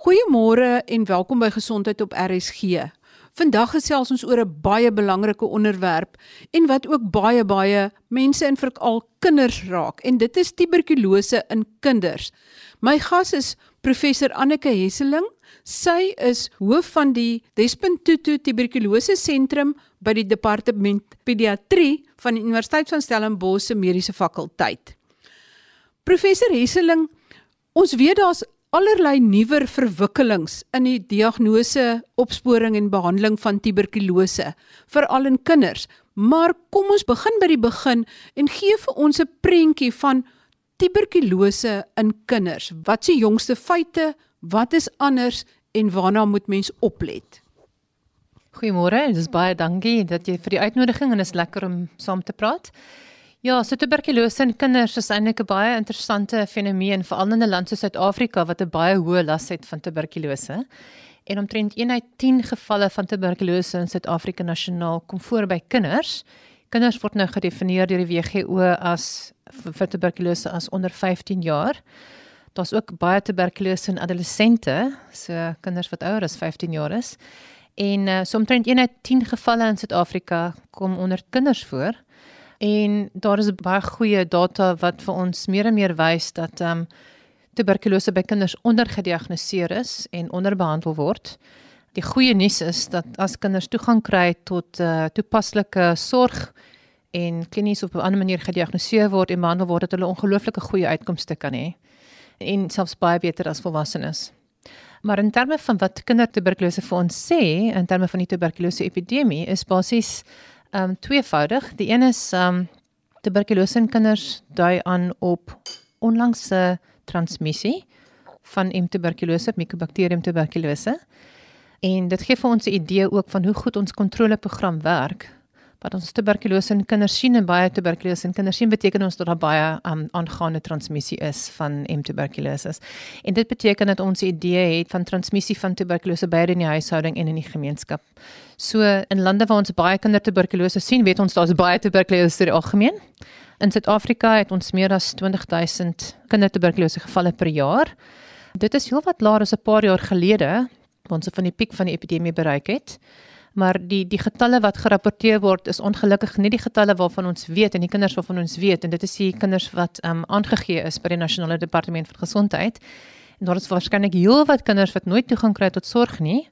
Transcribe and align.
Goeiemôre 0.00 0.80
en 0.88 1.02
welkom 1.04 1.42
by 1.42 1.50
Gesondheid 1.52 2.00
op 2.00 2.14
RSG. 2.16 2.86
Vandag 3.36 3.74
gesels 3.74 4.08
ons 4.14 4.22
oor 4.24 4.40
'n 4.40 4.60
baie 4.64 4.88
belangrike 4.88 5.44
onderwerp 5.44 6.16
en 6.56 6.66
wat 6.66 6.86
ook 6.88 7.10
baie 7.10 7.44
baie 7.44 7.90
mense 8.08 8.46
en 8.46 8.56
veral 8.56 9.02
kinders 9.18 9.64
raak 9.68 10.00
en 10.00 10.16
dit 10.16 10.36
is 10.36 10.52
tuberkulose 10.52 11.44
in 11.50 11.66
kinders. 11.80 12.32
My 12.80 12.98
gas 12.98 13.32
is 13.32 13.56
professor 13.82 14.32
Anneke 14.32 14.72
Hesseling. 14.72 15.28
Sy 15.64 16.14
is 16.16 16.48
hoof 16.58 16.86
van 16.86 17.12
die 17.12 17.42
Despunt 17.54 18.04
Tutu 18.04 18.38
Tuberkulose 18.38 19.16
Sentrum 19.16 19.74
by 19.98 20.12
die 20.12 20.26
Departement 20.26 21.02
Pediatrie 21.24 22.04
van 22.16 22.34
die 22.34 22.42
Universiteit 22.42 22.88
van 22.88 23.02
Stellenbosch 23.02 23.66
se 23.66 23.74
Mediese 23.74 24.12
Fakulteit. 24.12 24.96
Professor 26.04 26.48
Hesseling, 26.50 27.10
ons 27.74 27.94
weet 27.94 28.16
daar's 28.16 28.44
allerlei 28.76 29.18
nuwer 29.18 29.66
verwikkelings 29.66 30.60
in 30.76 30.86
die 30.86 30.98
diagnose, 31.10 32.00
opsporing 32.20 32.76
en 32.78 32.90
behandeling 32.92 33.38
van 33.42 33.58
tuberkulose, 33.62 34.52
veral 34.86 35.26
in 35.26 35.38
kinders. 35.42 35.88
Maar 36.14 36.54
kom 36.74 36.90
ons 36.94 37.06
begin 37.06 37.40
by 37.42 37.48
die 37.50 37.60
begin 37.60 38.04
en 38.38 38.50
gee 38.50 38.76
vir 38.84 38.94
ons 38.94 39.20
'n 39.20 39.28
prentjie 39.42 39.92
van 39.92 40.24
tuberkulose 40.78 41.84
in 41.96 42.12
kinders. 42.26 42.72
Wat 42.84 43.04
se 43.04 43.12
jongste 43.12 43.56
feite, 43.56 44.14
wat 44.40 44.72
is 44.72 44.88
anders 44.98 45.44
en 45.72 45.90
waarna 45.90 46.24
moet 46.24 46.46
mens 46.46 46.70
oplet? 46.80 47.42
Goeiemôre, 48.50 49.12
dis 49.14 49.28
baie 49.28 49.54
dankie 49.54 50.04
dat 50.04 50.26
jy 50.26 50.38
vir 50.38 50.50
die 50.50 50.60
uitnodiging 50.60 51.12
en 51.12 51.20
is 51.20 51.34
lekker 51.34 51.64
om 51.64 51.88
saam 51.96 52.22
te 52.22 52.32
praat. 52.32 52.70
Ja, 53.40 53.62
so 53.64 53.72
tuberkulose 53.80 54.44
in 54.44 54.50
kinders 54.60 54.98
is 55.00 55.06
eintlik 55.08 55.38
'n 55.40 55.46
baie 55.48 55.76
interessante 55.76 56.42
fenomeen 56.46 57.02
veral 57.02 57.32
in 57.32 57.42
'n 57.42 57.48
land 57.48 57.68
soos 57.68 57.80
Suid-Afrika 57.80 58.44
wat 58.44 58.60
'n 58.60 58.68
baie 58.68 58.96
hoë 58.96 59.24
las 59.24 59.48
het 59.48 59.64
van 59.64 59.80
tuberkulose. 59.80 60.66
En 61.24 61.38
omtrent 61.38 61.72
1 61.74 61.90
uit 61.90 62.04
10 62.18 62.42
gevalle 62.42 62.90
van 62.90 63.06
tuberkulose 63.06 63.78
in 63.78 63.88
Suid-Afrika 63.88 64.42
nasionaal 64.44 65.00
kom 65.06 65.20
voor 65.20 65.46
by 65.46 65.60
kinders. 65.68 66.24
Kinders 66.68 67.00
word 67.00 67.14
nou 67.14 67.26
gedefinieer 67.26 67.86
deur 67.86 68.04
die 68.04 68.20
WHO 68.20 68.60
as 68.78 69.32
vir 69.46 69.88
tuberkulose 69.88 70.50
as 70.50 70.68
onder 70.68 70.90
15 70.90 71.40
jaar. 71.40 71.80
Daar's 72.52 72.74
ook 72.74 72.98
baie 72.98 73.22
tuberkulose 73.22 73.90
in 73.90 73.98
adolessente, 73.98 74.98
so 75.12 75.54
kinders 75.60 75.88
wat 75.88 76.02
ouer 76.02 76.22
as 76.22 76.36
15 76.36 76.72
jaar 76.72 76.92
is. 76.92 77.16
En 77.74 78.06
uh, 78.06 78.20
so 78.24 78.38
omtrent 78.38 78.66
1 78.66 78.78
uit 78.78 78.90
10 79.02 79.24
gevalle 79.24 79.68
in 79.68 79.76
Suid-Afrika 79.76 80.54
kom 80.70 80.98
onder 80.98 81.22
kinders 81.30 81.64
voor. 81.64 81.94
En 82.60 83.08
daar 83.12 83.40
is 83.40 83.48
baie 83.56 83.80
goeie 83.80 84.26
data 84.28 84.74
wat 84.82 85.00
vir 85.02 85.14
ons 85.14 85.46
meer 85.48 85.70
en 85.70 85.74
meer 85.74 85.94
wys 85.96 86.32
dat 86.36 86.60
ehm 86.60 86.84
um, 86.84 86.86
tuberkulose 87.58 88.12
by 88.14 88.22
kinders 88.22 88.54
ondergediagnoseer 88.62 89.72
is 89.74 90.06
en 90.14 90.30
onderbehandel 90.30 90.94
word. 90.94 91.32
Die 91.98 92.04
goeie 92.04 92.34
nuus 92.34 92.60
is 92.62 92.84
dat 92.88 93.06
as 93.18 93.34
kinders 93.38 93.66
toegang 93.68 94.02
kry 94.06 94.34
tot 94.44 94.78
uh, 94.80 95.08
toepaslike 95.12 95.90
sorg 95.98 96.52
en 97.10 97.42
klinies 97.48 97.82
op 97.82 97.94
'n 97.94 98.04
ander 98.06 98.18
manier 98.18 98.38
gediagnoseer 98.38 99.10
word 99.10 99.30
en 99.30 99.40
behandel 99.40 99.66
word, 99.66 99.80
dat 99.80 99.98
hulle 99.98 100.06
ongelooflike 100.06 100.60
goeie 100.60 100.86
uitkomste 100.86 101.36
kan 101.36 101.52
hê 101.52 101.74
en 102.38 102.70
selfs 102.70 102.96
baie 102.98 103.18
beter 103.18 103.48
as 103.48 103.60
volwassenes. 103.60 104.32
Maar 105.02 105.18
in 105.18 105.30
terme 105.30 105.58
van 105.58 105.78
wat 105.78 106.02
kindertuberkulose 106.04 106.82
vir 106.82 106.98
ons 106.98 107.32
sê, 107.32 107.42
in 107.72 107.86
terme 107.86 108.08
van 108.08 108.18
die 108.18 108.26
tuberkulose 108.26 108.84
epidemie, 108.84 109.46
is 109.46 109.64
basies 109.64 110.24
um 110.70 110.98
tweevoudig. 110.98 111.74
Die 111.74 111.90
een 111.90 112.02
is 112.02 112.32
um 112.32 112.68
tuberkulose 113.20 113.78
in 113.78 113.88
kinders 113.88 114.42
dui 114.46 114.80
aan 114.82 115.10
op 115.18 115.58
onlangse 115.98 116.78
transmissie 117.04 117.84
van 118.42 118.66
M 118.66 118.86
tuberkulose, 118.88 119.52
Mycobacterium 119.56 120.22
tuberculose. 120.22 120.98
En 121.80 122.08
dit 122.08 122.22
gee 122.22 122.36
vir 122.36 122.50
ons 122.50 122.66
'n 122.66 122.72
idee 122.72 123.10
ook 123.10 123.28
van 123.28 123.44
hoe 123.44 123.54
goed 123.54 123.76
ons 123.76 123.92
kontroleprogram 123.92 124.80
werk 124.82 125.39
wat 125.80 125.94
ons 125.96 126.10
tuberkulose 126.12 126.74
in 126.74 126.82
kinders 126.84 127.14
sien 127.16 127.38
en 127.38 127.46
baie 127.48 127.70
tuberkulose 127.72 128.26
in 128.28 128.34
kinders 128.36 128.58
sien 128.60 128.68
beteken 128.68 129.02
ons 129.06 129.16
dat 129.16 129.30
daar 129.30 129.38
baie 129.40 129.68
um, 129.88 130.02
aangaande 130.16 130.60
transmissie 130.60 131.16
is 131.24 131.46
van 131.56 131.80
M 131.88 132.02
tuberkulose. 132.04 132.74
En 133.24 133.34
dit 133.34 133.48
beteken 133.48 133.88
dat 133.88 134.00
ons 134.00 134.20
'n 134.20 134.26
idee 134.26 134.78
het 134.78 134.90
van 134.90 135.04
transmissie 135.04 135.58
van 135.58 135.74
tuberkulose 135.74 136.28
by 136.28 136.44
in 136.48 136.58
die 136.58 136.66
huishouding 136.66 137.16
en 137.16 137.28
in 137.28 137.34
die 137.34 137.48
gemeenskap. 137.48 138.02
So 138.56 138.82
in 139.08 139.22
lande 139.22 139.46
waar 139.46 139.58
ons 139.58 139.72
baie 139.72 139.98
kindertuberkulose 139.98 140.80
sien, 140.80 141.04
weet 141.04 141.18
ons 141.18 141.34
daar's 141.34 141.54
baie 141.54 141.78
tuberkulose 141.78 142.40
in 142.40 142.46
die 142.46 142.54
algemeen. 142.54 143.00
In 143.58 143.70
Suid-Afrika 143.70 144.36
het 144.36 144.52
ons 144.52 144.72
meer 144.72 144.92
as 144.92 145.14
20000 145.14 146.16
kindertuberkulose 146.28 147.00
gevalle 147.00 147.32
per 147.32 147.46
jaar. 147.46 147.94
Dit 148.52 148.74
is 148.74 148.90
heelwat 148.90 149.20
laer 149.20 149.40
as 149.40 149.52
'n 149.52 149.62
paar 149.62 149.84
jaar 149.84 149.98
gelede, 149.98 150.68
waar 151.08 151.18
ons 151.18 151.28
van 151.32 151.44
die 151.44 151.52
piek 151.52 151.72
van 151.72 151.86
die 151.86 151.94
epidemie 151.94 152.32
bereik 152.32 152.66
het 152.66 152.98
maar 153.52 153.78
die 153.80 154.04
die 154.06 154.18
getalle 154.18 154.60
wat 154.60 154.78
gerapporteer 154.78 155.40
word 155.40 155.66
is 155.68 155.80
ongelukkig 155.80 156.36
nie 156.38 156.50
die 156.50 156.62
getalle 156.62 156.94
waarvan 156.94 157.26
ons 157.26 157.46
weet 157.46 157.74
en 157.74 157.80
die 157.80 157.90
kinders 157.90 158.14
waarvan 158.14 158.38
ons 158.38 158.56
weet. 158.62 158.84
En 158.84 158.90
dit 158.90 159.02
is 159.02 159.16
die 159.16 159.32
kinders 159.36 159.70
wat 159.74 159.98
um 160.06 160.22
aangegee 160.28 160.82
is 160.86 161.00
by 161.02 161.14
die 161.14 161.18
nasionale 161.18 161.58
departement 161.58 162.06
van 162.06 162.22
gesondheid. 162.22 162.78
En 163.40 163.46
daar 163.50 163.56
is 163.56 163.68
waarskynlik 163.68 164.14
heelwat 164.14 164.62
kinders 164.62 164.94
wat 164.94 165.04
nooit 165.04 165.26
toegang 165.26 165.54
kry 165.54 165.70
tot 165.70 165.86
sorg 165.86 166.20
nie 166.20 166.48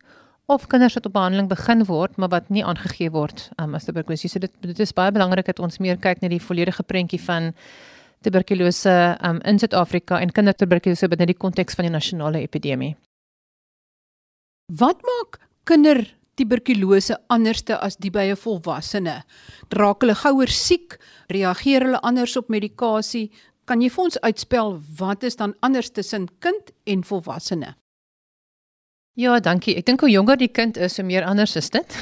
of 0.48 0.66
kinders 0.66 0.94
wat 0.96 1.06
op 1.06 1.12
behandeling 1.12 1.48
begin 1.48 1.84
word 1.84 2.16
maar 2.16 2.28
wat 2.32 2.48
nie 2.48 2.64
aangegee 2.64 3.10
word 3.10 3.50
um 3.62 3.74
as 3.74 3.84
tuberkulose. 3.84 4.28
So 4.28 4.38
dit 4.38 4.52
dit 4.60 4.80
is 4.80 4.92
baie 4.92 5.12
belangrik 5.12 5.46
dat 5.46 5.60
ons 5.60 5.78
meer 5.78 5.96
kyk 5.96 6.22
na 6.22 6.28
die 6.28 6.42
volledige 6.42 6.82
prentjie 6.82 7.20
van 7.20 7.52
tuberkulose 8.26 9.16
um 9.22 9.38
in 9.44 9.58
Suid-Afrika 9.58 10.18
en 10.20 10.32
kindertuberkulose 10.32 11.08
binne 11.08 11.30
die 11.30 11.38
konteks 11.38 11.78
van 11.78 11.86
die 11.86 11.94
nasionale 11.94 12.42
epidemie. 12.42 12.96
Wat 14.72 14.98
maak 15.06 15.38
kinder 15.64 16.17
tuberkulose 16.38 17.16
anderste 17.28 17.76
as 17.82 17.98
die 17.98 18.10
by 18.14 18.30
'n 18.30 18.36
volwassene? 18.36 19.24
Draak 19.68 20.02
hulle 20.02 20.14
gouer 20.14 20.48
siek? 20.48 20.98
Reageer 21.28 21.82
hulle 21.82 22.00
anders 22.02 22.36
op 22.36 22.48
medikasie? 22.48 23.30
Kan 23.66 23.82
jy 23.82 23.90
vir 23.90 24.04
ons 24.04 24.20
uitspel 24.20 24.80
wat 24.98 25.22
is 25.22 25.36
dan 25.36 25.54
anders 25.60 25.90
tussen 25.90 26.28
kind 26.40 26.72
en 26.86 27.02
volwassene? 27.04 27.74
Ja, 29.18 29.40
dankie. 29.40 29.76
Ek 29.76 29.84
dink 29.84 30.00
hoe 30.00 30.10
jonger 30.10 30.36
die 30.38 30.48
kind 30.48 30.76
is, 30.76 30.96
hoe 30.96 31.04
meer 31.04 31.24
anders 31.24 31.56
is 31.56 31.70
dit. 31.70 31.96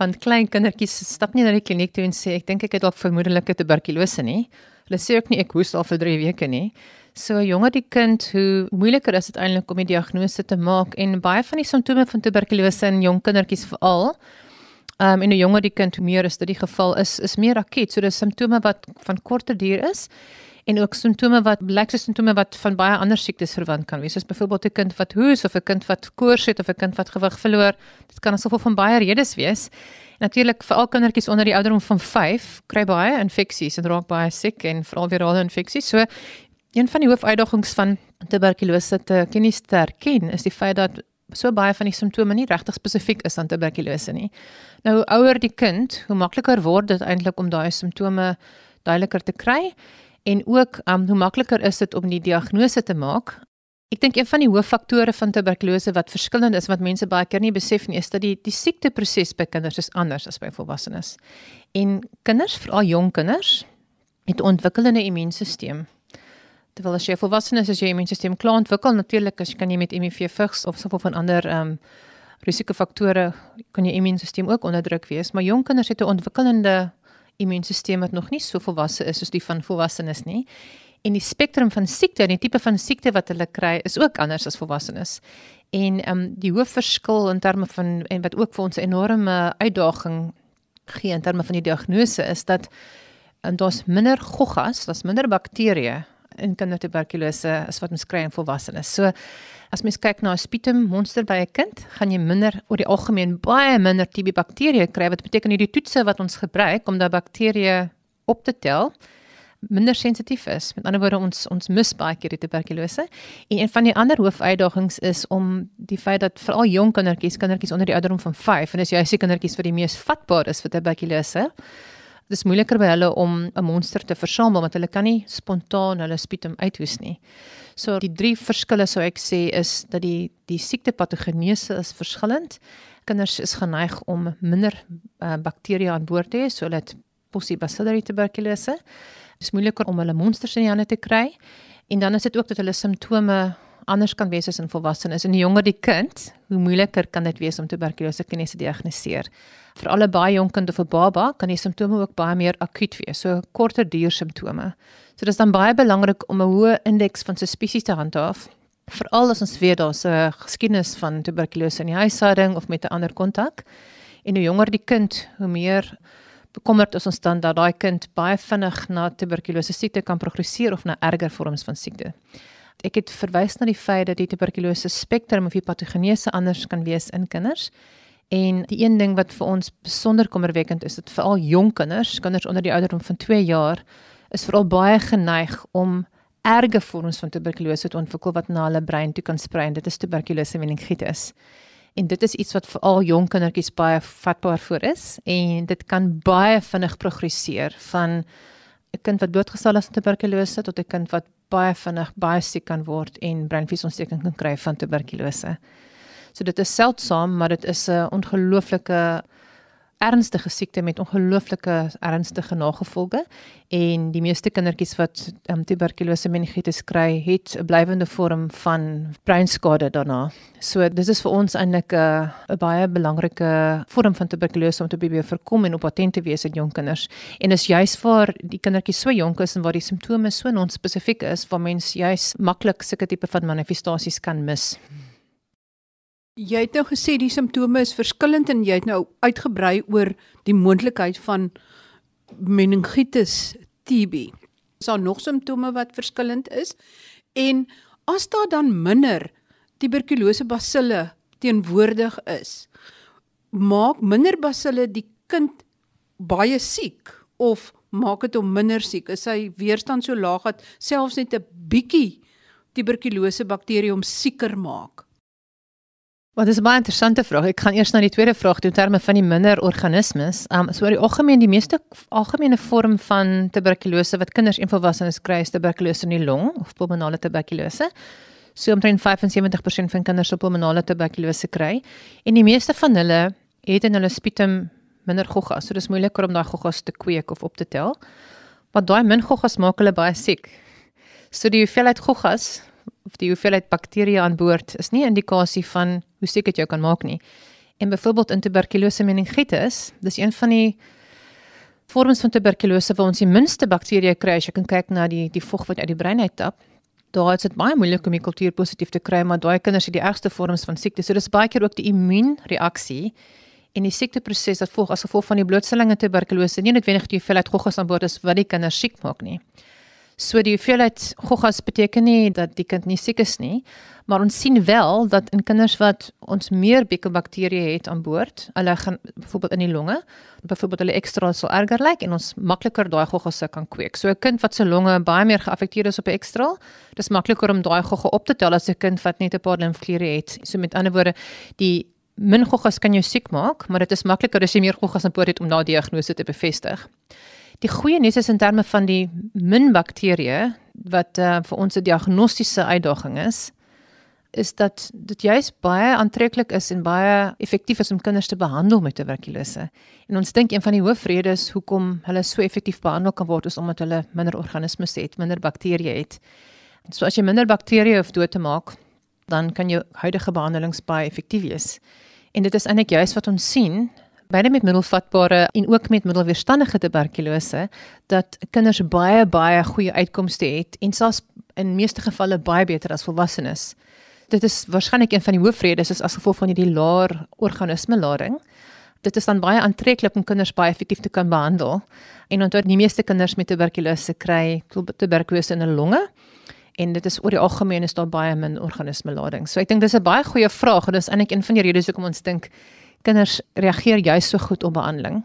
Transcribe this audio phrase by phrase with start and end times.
[0.00, 2.82] Want klein kindertjies stap nie na die kliniek toe en sê ek dink ek het
[2.82, 4.48] dalk vermoedelike tuberkulose nie.
[4.88, 6.72] Hulle sê ook nie ek hoes al vir 3 weke nie.
[7.18, 11.18] So jonger die kind, hoe moeiliker is dit eintlik om die diagnose te maak en
[11.20, 14.12] baie van die simptome van tuberkulose in jong kindertjies veral
[14.98, 17.58] Um en hoe jonger die kind hoe meer is dit die geval is is meer
[17.60, 17.92] akut.
[17.94, 20.08] So dis simptome wat van korter duur is
[20.66, 24.16] en ook simptome wat blyk as simptome wat van baie ander siektes verwant kan wees.
[24.18, 26.96] Soos byvoorbeeld 'n kind wat hoes of 'n kind wat koors het of 'n kind
[26.96, 27.72] wat gewig verloor.
[28.08, 29.68] Dit kan asof van baie redes wees.
[30.18, 34.30] Natuurlik vir al kindertjies onder die ouderdom van 5 kry baie infeksies en raak baie
[34.30, 35.88] siek en veral virale infeksies.
[35.88, 36.04] So
[36.78, 37.96] Een van die hoofuitdagings van
[38.30, 41.00] tuberkulose te kennis te erken is die feit dat
[41.34, 44.28] so baie van die simptome nie regtig spesifiek is aan tuberkulose nie.
[44.86, 48.36] Nou hoe ouer die kind, hoe makliker word dit eintlik om daai simptome
[48.86, 49.72] duideliker te kry
[50.22, 53.34] en ook um, hoe makliker is dit om die diagnose te maak.
[53.90, 57.42] Ek dink een van die hooffaktore van tuberkulose wat verskillend is wat mense baie keer
[57.42, 61.16] nie besef nie, is dat die die siekteproses by kinders is anders as by volwassenes.
[61.74, 63.64] En kinders, veral jong kinders,
[64.30, 65.88] het ontwikkelende immuunstelsel
[66.78, 69.78] terwyl as jy volwasse is as jy immuunstelsel klaar ontwikkel natuurlik as jy kan jy
[69.80, 71.78] met HIV vigs of soveel van ander ehm um,
[72.46, 73.32] risikofaktore
[73.74, 75.32] kan jy immuunstelsel ook onderdruk wees.
[75.34, 76.92] Maar jong kinders het 'n ontwikkelende
[77.36, 80.46] immuunstelsel wat nog nie so volwasse is soos die van volwassenes nie.
[81.02, 84.18] En die spektrum van siekte en die tipe van siekte wat hulle kry is ook
[84.18, 85.20] anders as volwassenes.
[85.70, 88.80] En ehm um, die hoof verskil in terme van en wat ook vir ons 'n
[88.80, 90.32] enorme uitdaging
[90.86, 92.68] gee in terme van die diagnose is dat
[93.40, 96.04] en daar's minder goggas, daar's minder bakterieë
[96.42, 98.90] in kindertuberkulose as wat ons kry in volwassenes.
[98.94, 99.12] So
[99.72, 102.86] as mens kyk na 'n sputum monster by 'n kind, gaan jy minder oor die
[102.86, 107.10] algemeen baie minder TB bakterieë kry wat beteken hierdie toetse wat ons gebruik om daai
[107.10, 107.90] bakterieë
[108.26, 108.92] op te tel
[109.58, 110.74] minder sensitief is.
[110.74, 113.04] Met ander woorde ons ons mis baie keer die tuberkulose.
[113.50, 117.72] En een van die ander hoofuitdagings is om die feit dat veral jong kindertjies, kindertjies
[117.74, 120.62] onder die ouderdom van 5 en dis jy se kindertjies wat die mees vatbaar is
[120.62, 121.48] vir tuberkulose.
[122.28, 126.00] Dit is moeiliker by hulle om 'n monster te versamel want hulle kan nie spontaan
[126.00, 127.18] hulle sputum uithoes nie.
[127.74, 132.58] So die drie verskille sou ek sê is dat die die siektepatogenese is verskillend.
[133.06, 134.74] Kinders is geneig om minder
[135.22, 136.94] uh, bakterieë aan boord te hê, so hulle het
[137.32, 138.76] Bacillus tuberculose
[139.40, 141.36] is moeiliker om hulle monsters in die hande te kry.
[141.88, 143.54] En dan is dit ook dat hulle simptome
[143.88, 145.24] anders kan wees as in volwassenes.
[145.24, 149.28] En die jonger die kind, hoe moeiliker kan dit wees om tuberkulose kinese te diagnoseer.
[149.78, 152.96] Vir alle baie jonk kind of 'n baba kan die simptome ook baie meer akuut
[153.04, 154.74] wees, so korter duur simptome.
[155.16, 158.48] So dit is dan baie belangrik om 'n hoë indeks van suspisie te handhaaf.
[158.90, 162.88] Veral as ons weet daar's 'n geskiedenis van tuberkulose in die huishouding of met 'n
[162.88, 163.64] ander kontak.
[164.24, 165.98] En hoe jonger die kind, hoe meer
[166.52, 170.84] bekommerd is ons dan dat daai kind baie vinnig na tuberkulose siekte kan progresseer of
[170.84, 172.12] na erger vorms van siekte.
[172.86, 176.84] Ek het verwys na die feit dat die tuberkulose spektrum of die patogenese anders kan
[176.86, 177.70] wees in kinders.
[178.28, 182.46] En die een ding wat vir ons besonder kommerwekkend is, dat veral jong kinders, kinders
[182.46, 183.82] onder die ouderdom van 2 jaar,
[184.30, 186.04] is veral baie geneig om
[186.46, 189.70] erge vorms van tuberkulose te ontwikkel wat na hulle brein toe kan sprei.
[189.72, 191.32] Dit is tuberkulose meningitis
[191.98, 195.82] en dit is iets wat vir al jong kindertjies baie vatbaar voor is en dit
[195.90, 198.22] kan baie vinnig progresseer van
[198.94, 202.64] 'n kind wat doodgesal is aan tuberkulose tot 'n kind wat baie vinnig baie siek
[202.64, 205.56] kan word en breinvliesontsteking kan kry van tuberkulose.
[206.32, 209.22] So dit is seldsaam, maar dit is 'n ongelooflike
[209.98, 213.24] ernstige siekte met ongelooflike ernstige nagevolge
[213.74, 219.90] en die meeste kindertjies wat um, tuberkulose meningitis kry, het 'n blywende vorm van breinskade
[219.90, 220.30] daarna.
[220.60, 224.96] So dis is vir ons eintlik 'n 'n baie belangrike vorm van tuberkulose om te
[224.96, 227.08] probeer voorkom en op patent te wees in jong kinders.
[227.38, 231.22] En is juis vir die kindertjies so jonk is en waar die simptome so non-spesifiek
[231.22, 234.78] is, waar mens juis maklik sulke tipe van manifestasies kan mis.
[234.88, 235.07] Hmm.
[236.38, 240.12] Jy het nou gesê die simptome is verskillend en jy het nou uitgebrei oor
[240.46, 241.48] die moontlikheid van
[242.38, 243.56] meningitis
[243.90, 244.28] TB.
[244.78, 246.76] Is daar nog simptome wat verskillend is?
[247.34, 247.64] En
[248.06, 249.26] as daar dan minder
[249.82, 251.08] tuberkulose basille
[251.42, 252.68] teenwoordig is,
[253.50, 255.66] maak minder basille die kind
[256.22, 257.10] baie siek
[257.42, 259.10] of maak dit hom minder siek?
[259.10, 262.22] Is sy weerstand so laag dat selfs net 'n bietjie
[262.78, 265.07] tuberkulose bakterie hom sieker maak?
[266.38, 267.44] Wat is 'n baie interessante vraag.
[267.44, 270.44] Ek gaan eers na die tweede vraag toe in terme van die minder organismes.
[270.48, 275.20] Um so oor die algemeen die meeste algemene vorm van tuberkulose wat kinders en volwassenes
[275.20, 277.90] kry is tuberkulose in die long of pulmonale tuberkulose.
[278.54, 281.82] So omtrent 75% van kinders op pulmonale tuberkulose kry
[282.24, 284.70] en die meeste van hulle het in hulle sputum
[285.02, 285.66] minder goggas.
[285.66, 287.96] So dis moeiliker om daai goggas te kweek of op te tel.
[288.70, 290.48] Want daai min goggas maak hulle baie siek.
[291.30, 292.62] So die hoeveelheid goggas
[293.08, 296.66] of die hoeveelheid bakterieë aan boord is nie 'n indikasie van hoe siek dit jou
[296.66, 297.20] kan maak nie.
[297.78, 300.76] En byvoorbeeld in tuberkulose meningitis, dis een van die
[301.86, 305.42] vorms van tuberkulose waar ons die minste bakterieë kry as jy kyk na die die
[305.42, 306.60] vog wat uit die brein uittap.
[307.10, 309.94] Daar is dit baie moeilik om die kultuur positief te kry, maar daai kinders het
[309.94, 311.02] die ergste vorms van siekte.
[311.02, 313.14] So dis baie keer ook die immuunreaksie
[313.72, 316.60] en die siekteproses wat volg as gevolg van die blootstelling aan tuberkulose.
[316.60, 319.38] Nie noodwendig die hoeveelheid goggas aan boord is wat die kinders siek maak nie.
[320.18, 323.60] So die hoeveelheid goggas beteken nie dat die kind nie siek is nie,
[324.10, 328.74] maar ons sien wel dat in kinders wat ons meer bekebakterieë het aan boord, hulle
[328.80, 330.00] gaan byvoorbeeld in die longe,
[330.42, 333.94] byvoorbeeld hulle ekstra so erger lyk en ons makliker daai goggasse kan kweek.
[333.94, 336.56] So 'n kind wat se longe baie meer geaffekteer is op 'n ekstra,
[336.96, 339.58] dis makliker om daai gogga op te tel as 'n kind wat net 'n paar
[339.58, 340.38] limfkliere het.
[340.42, 341.14] So met ander woorde,
[341.56, 345.04] die min goggas kan jou siek maak, maar dit is makliker as jy meer goggas
[345.04, 346.88] aan boord het om daai diagnose te bevestig.
[347.58, 350.42] Die goeie nuus is in terme van die min bakterieë
[350.92, 353.50] wat uh, vir ons 'n diagnostiese uitdaging is,
[354.30, 358.80] is dat dit juis baie aantreklik is en baie effektief is om kinders te behandel
[358.80, 359.70] met tuberkulose.
[360.08, 363.58] En ons dink een van die hoofredes hoekom hulle so effektief behandel kan word is
[363.58, 366.20] omdat hulle minder organismes het, minder bakterieë het.
[366.90, 368.76] So as jy minder bakterieë hoef dood te maak,
[369.26, 371.80] dan kan jou huidige behandelings baie effektief wees.
[372.32, 373.90] En dit is eintlik juis wat ons sien
[374.28, 377.68] beide met middelvatbare en ook met middelweerstandige tuberkulose
[378.06, 381.22] dat kinders baie baie goeie uitkomste het en selfs
[381.54, 383.74] in meeste gevalle baie beter as volwassenes.
[384.28, 388.36] Dit is waarskynlik een van die hoofredes is as gevolg van hierdie laer organisme lading.
[389.00, 391.80] Dit is dan baie aantreklik om kinders baie effektief te kan behandel.
[392.28, 394.62] En onthou die meeste kinders met tuberkulose kry
[394.96, 396.08] tuberkulose in hulle longe
[396.78, 399.48] en dit is oor die algemeen is daar baie min organisme lading.
[399.50, 401.86] So ek dink dis 'n baie goeie vraag en dis eintlik een van die redes
[401.86, 402.50] hoekom ons dink
[403.02, 405.22] kinders reageer juis so goed op behandeling.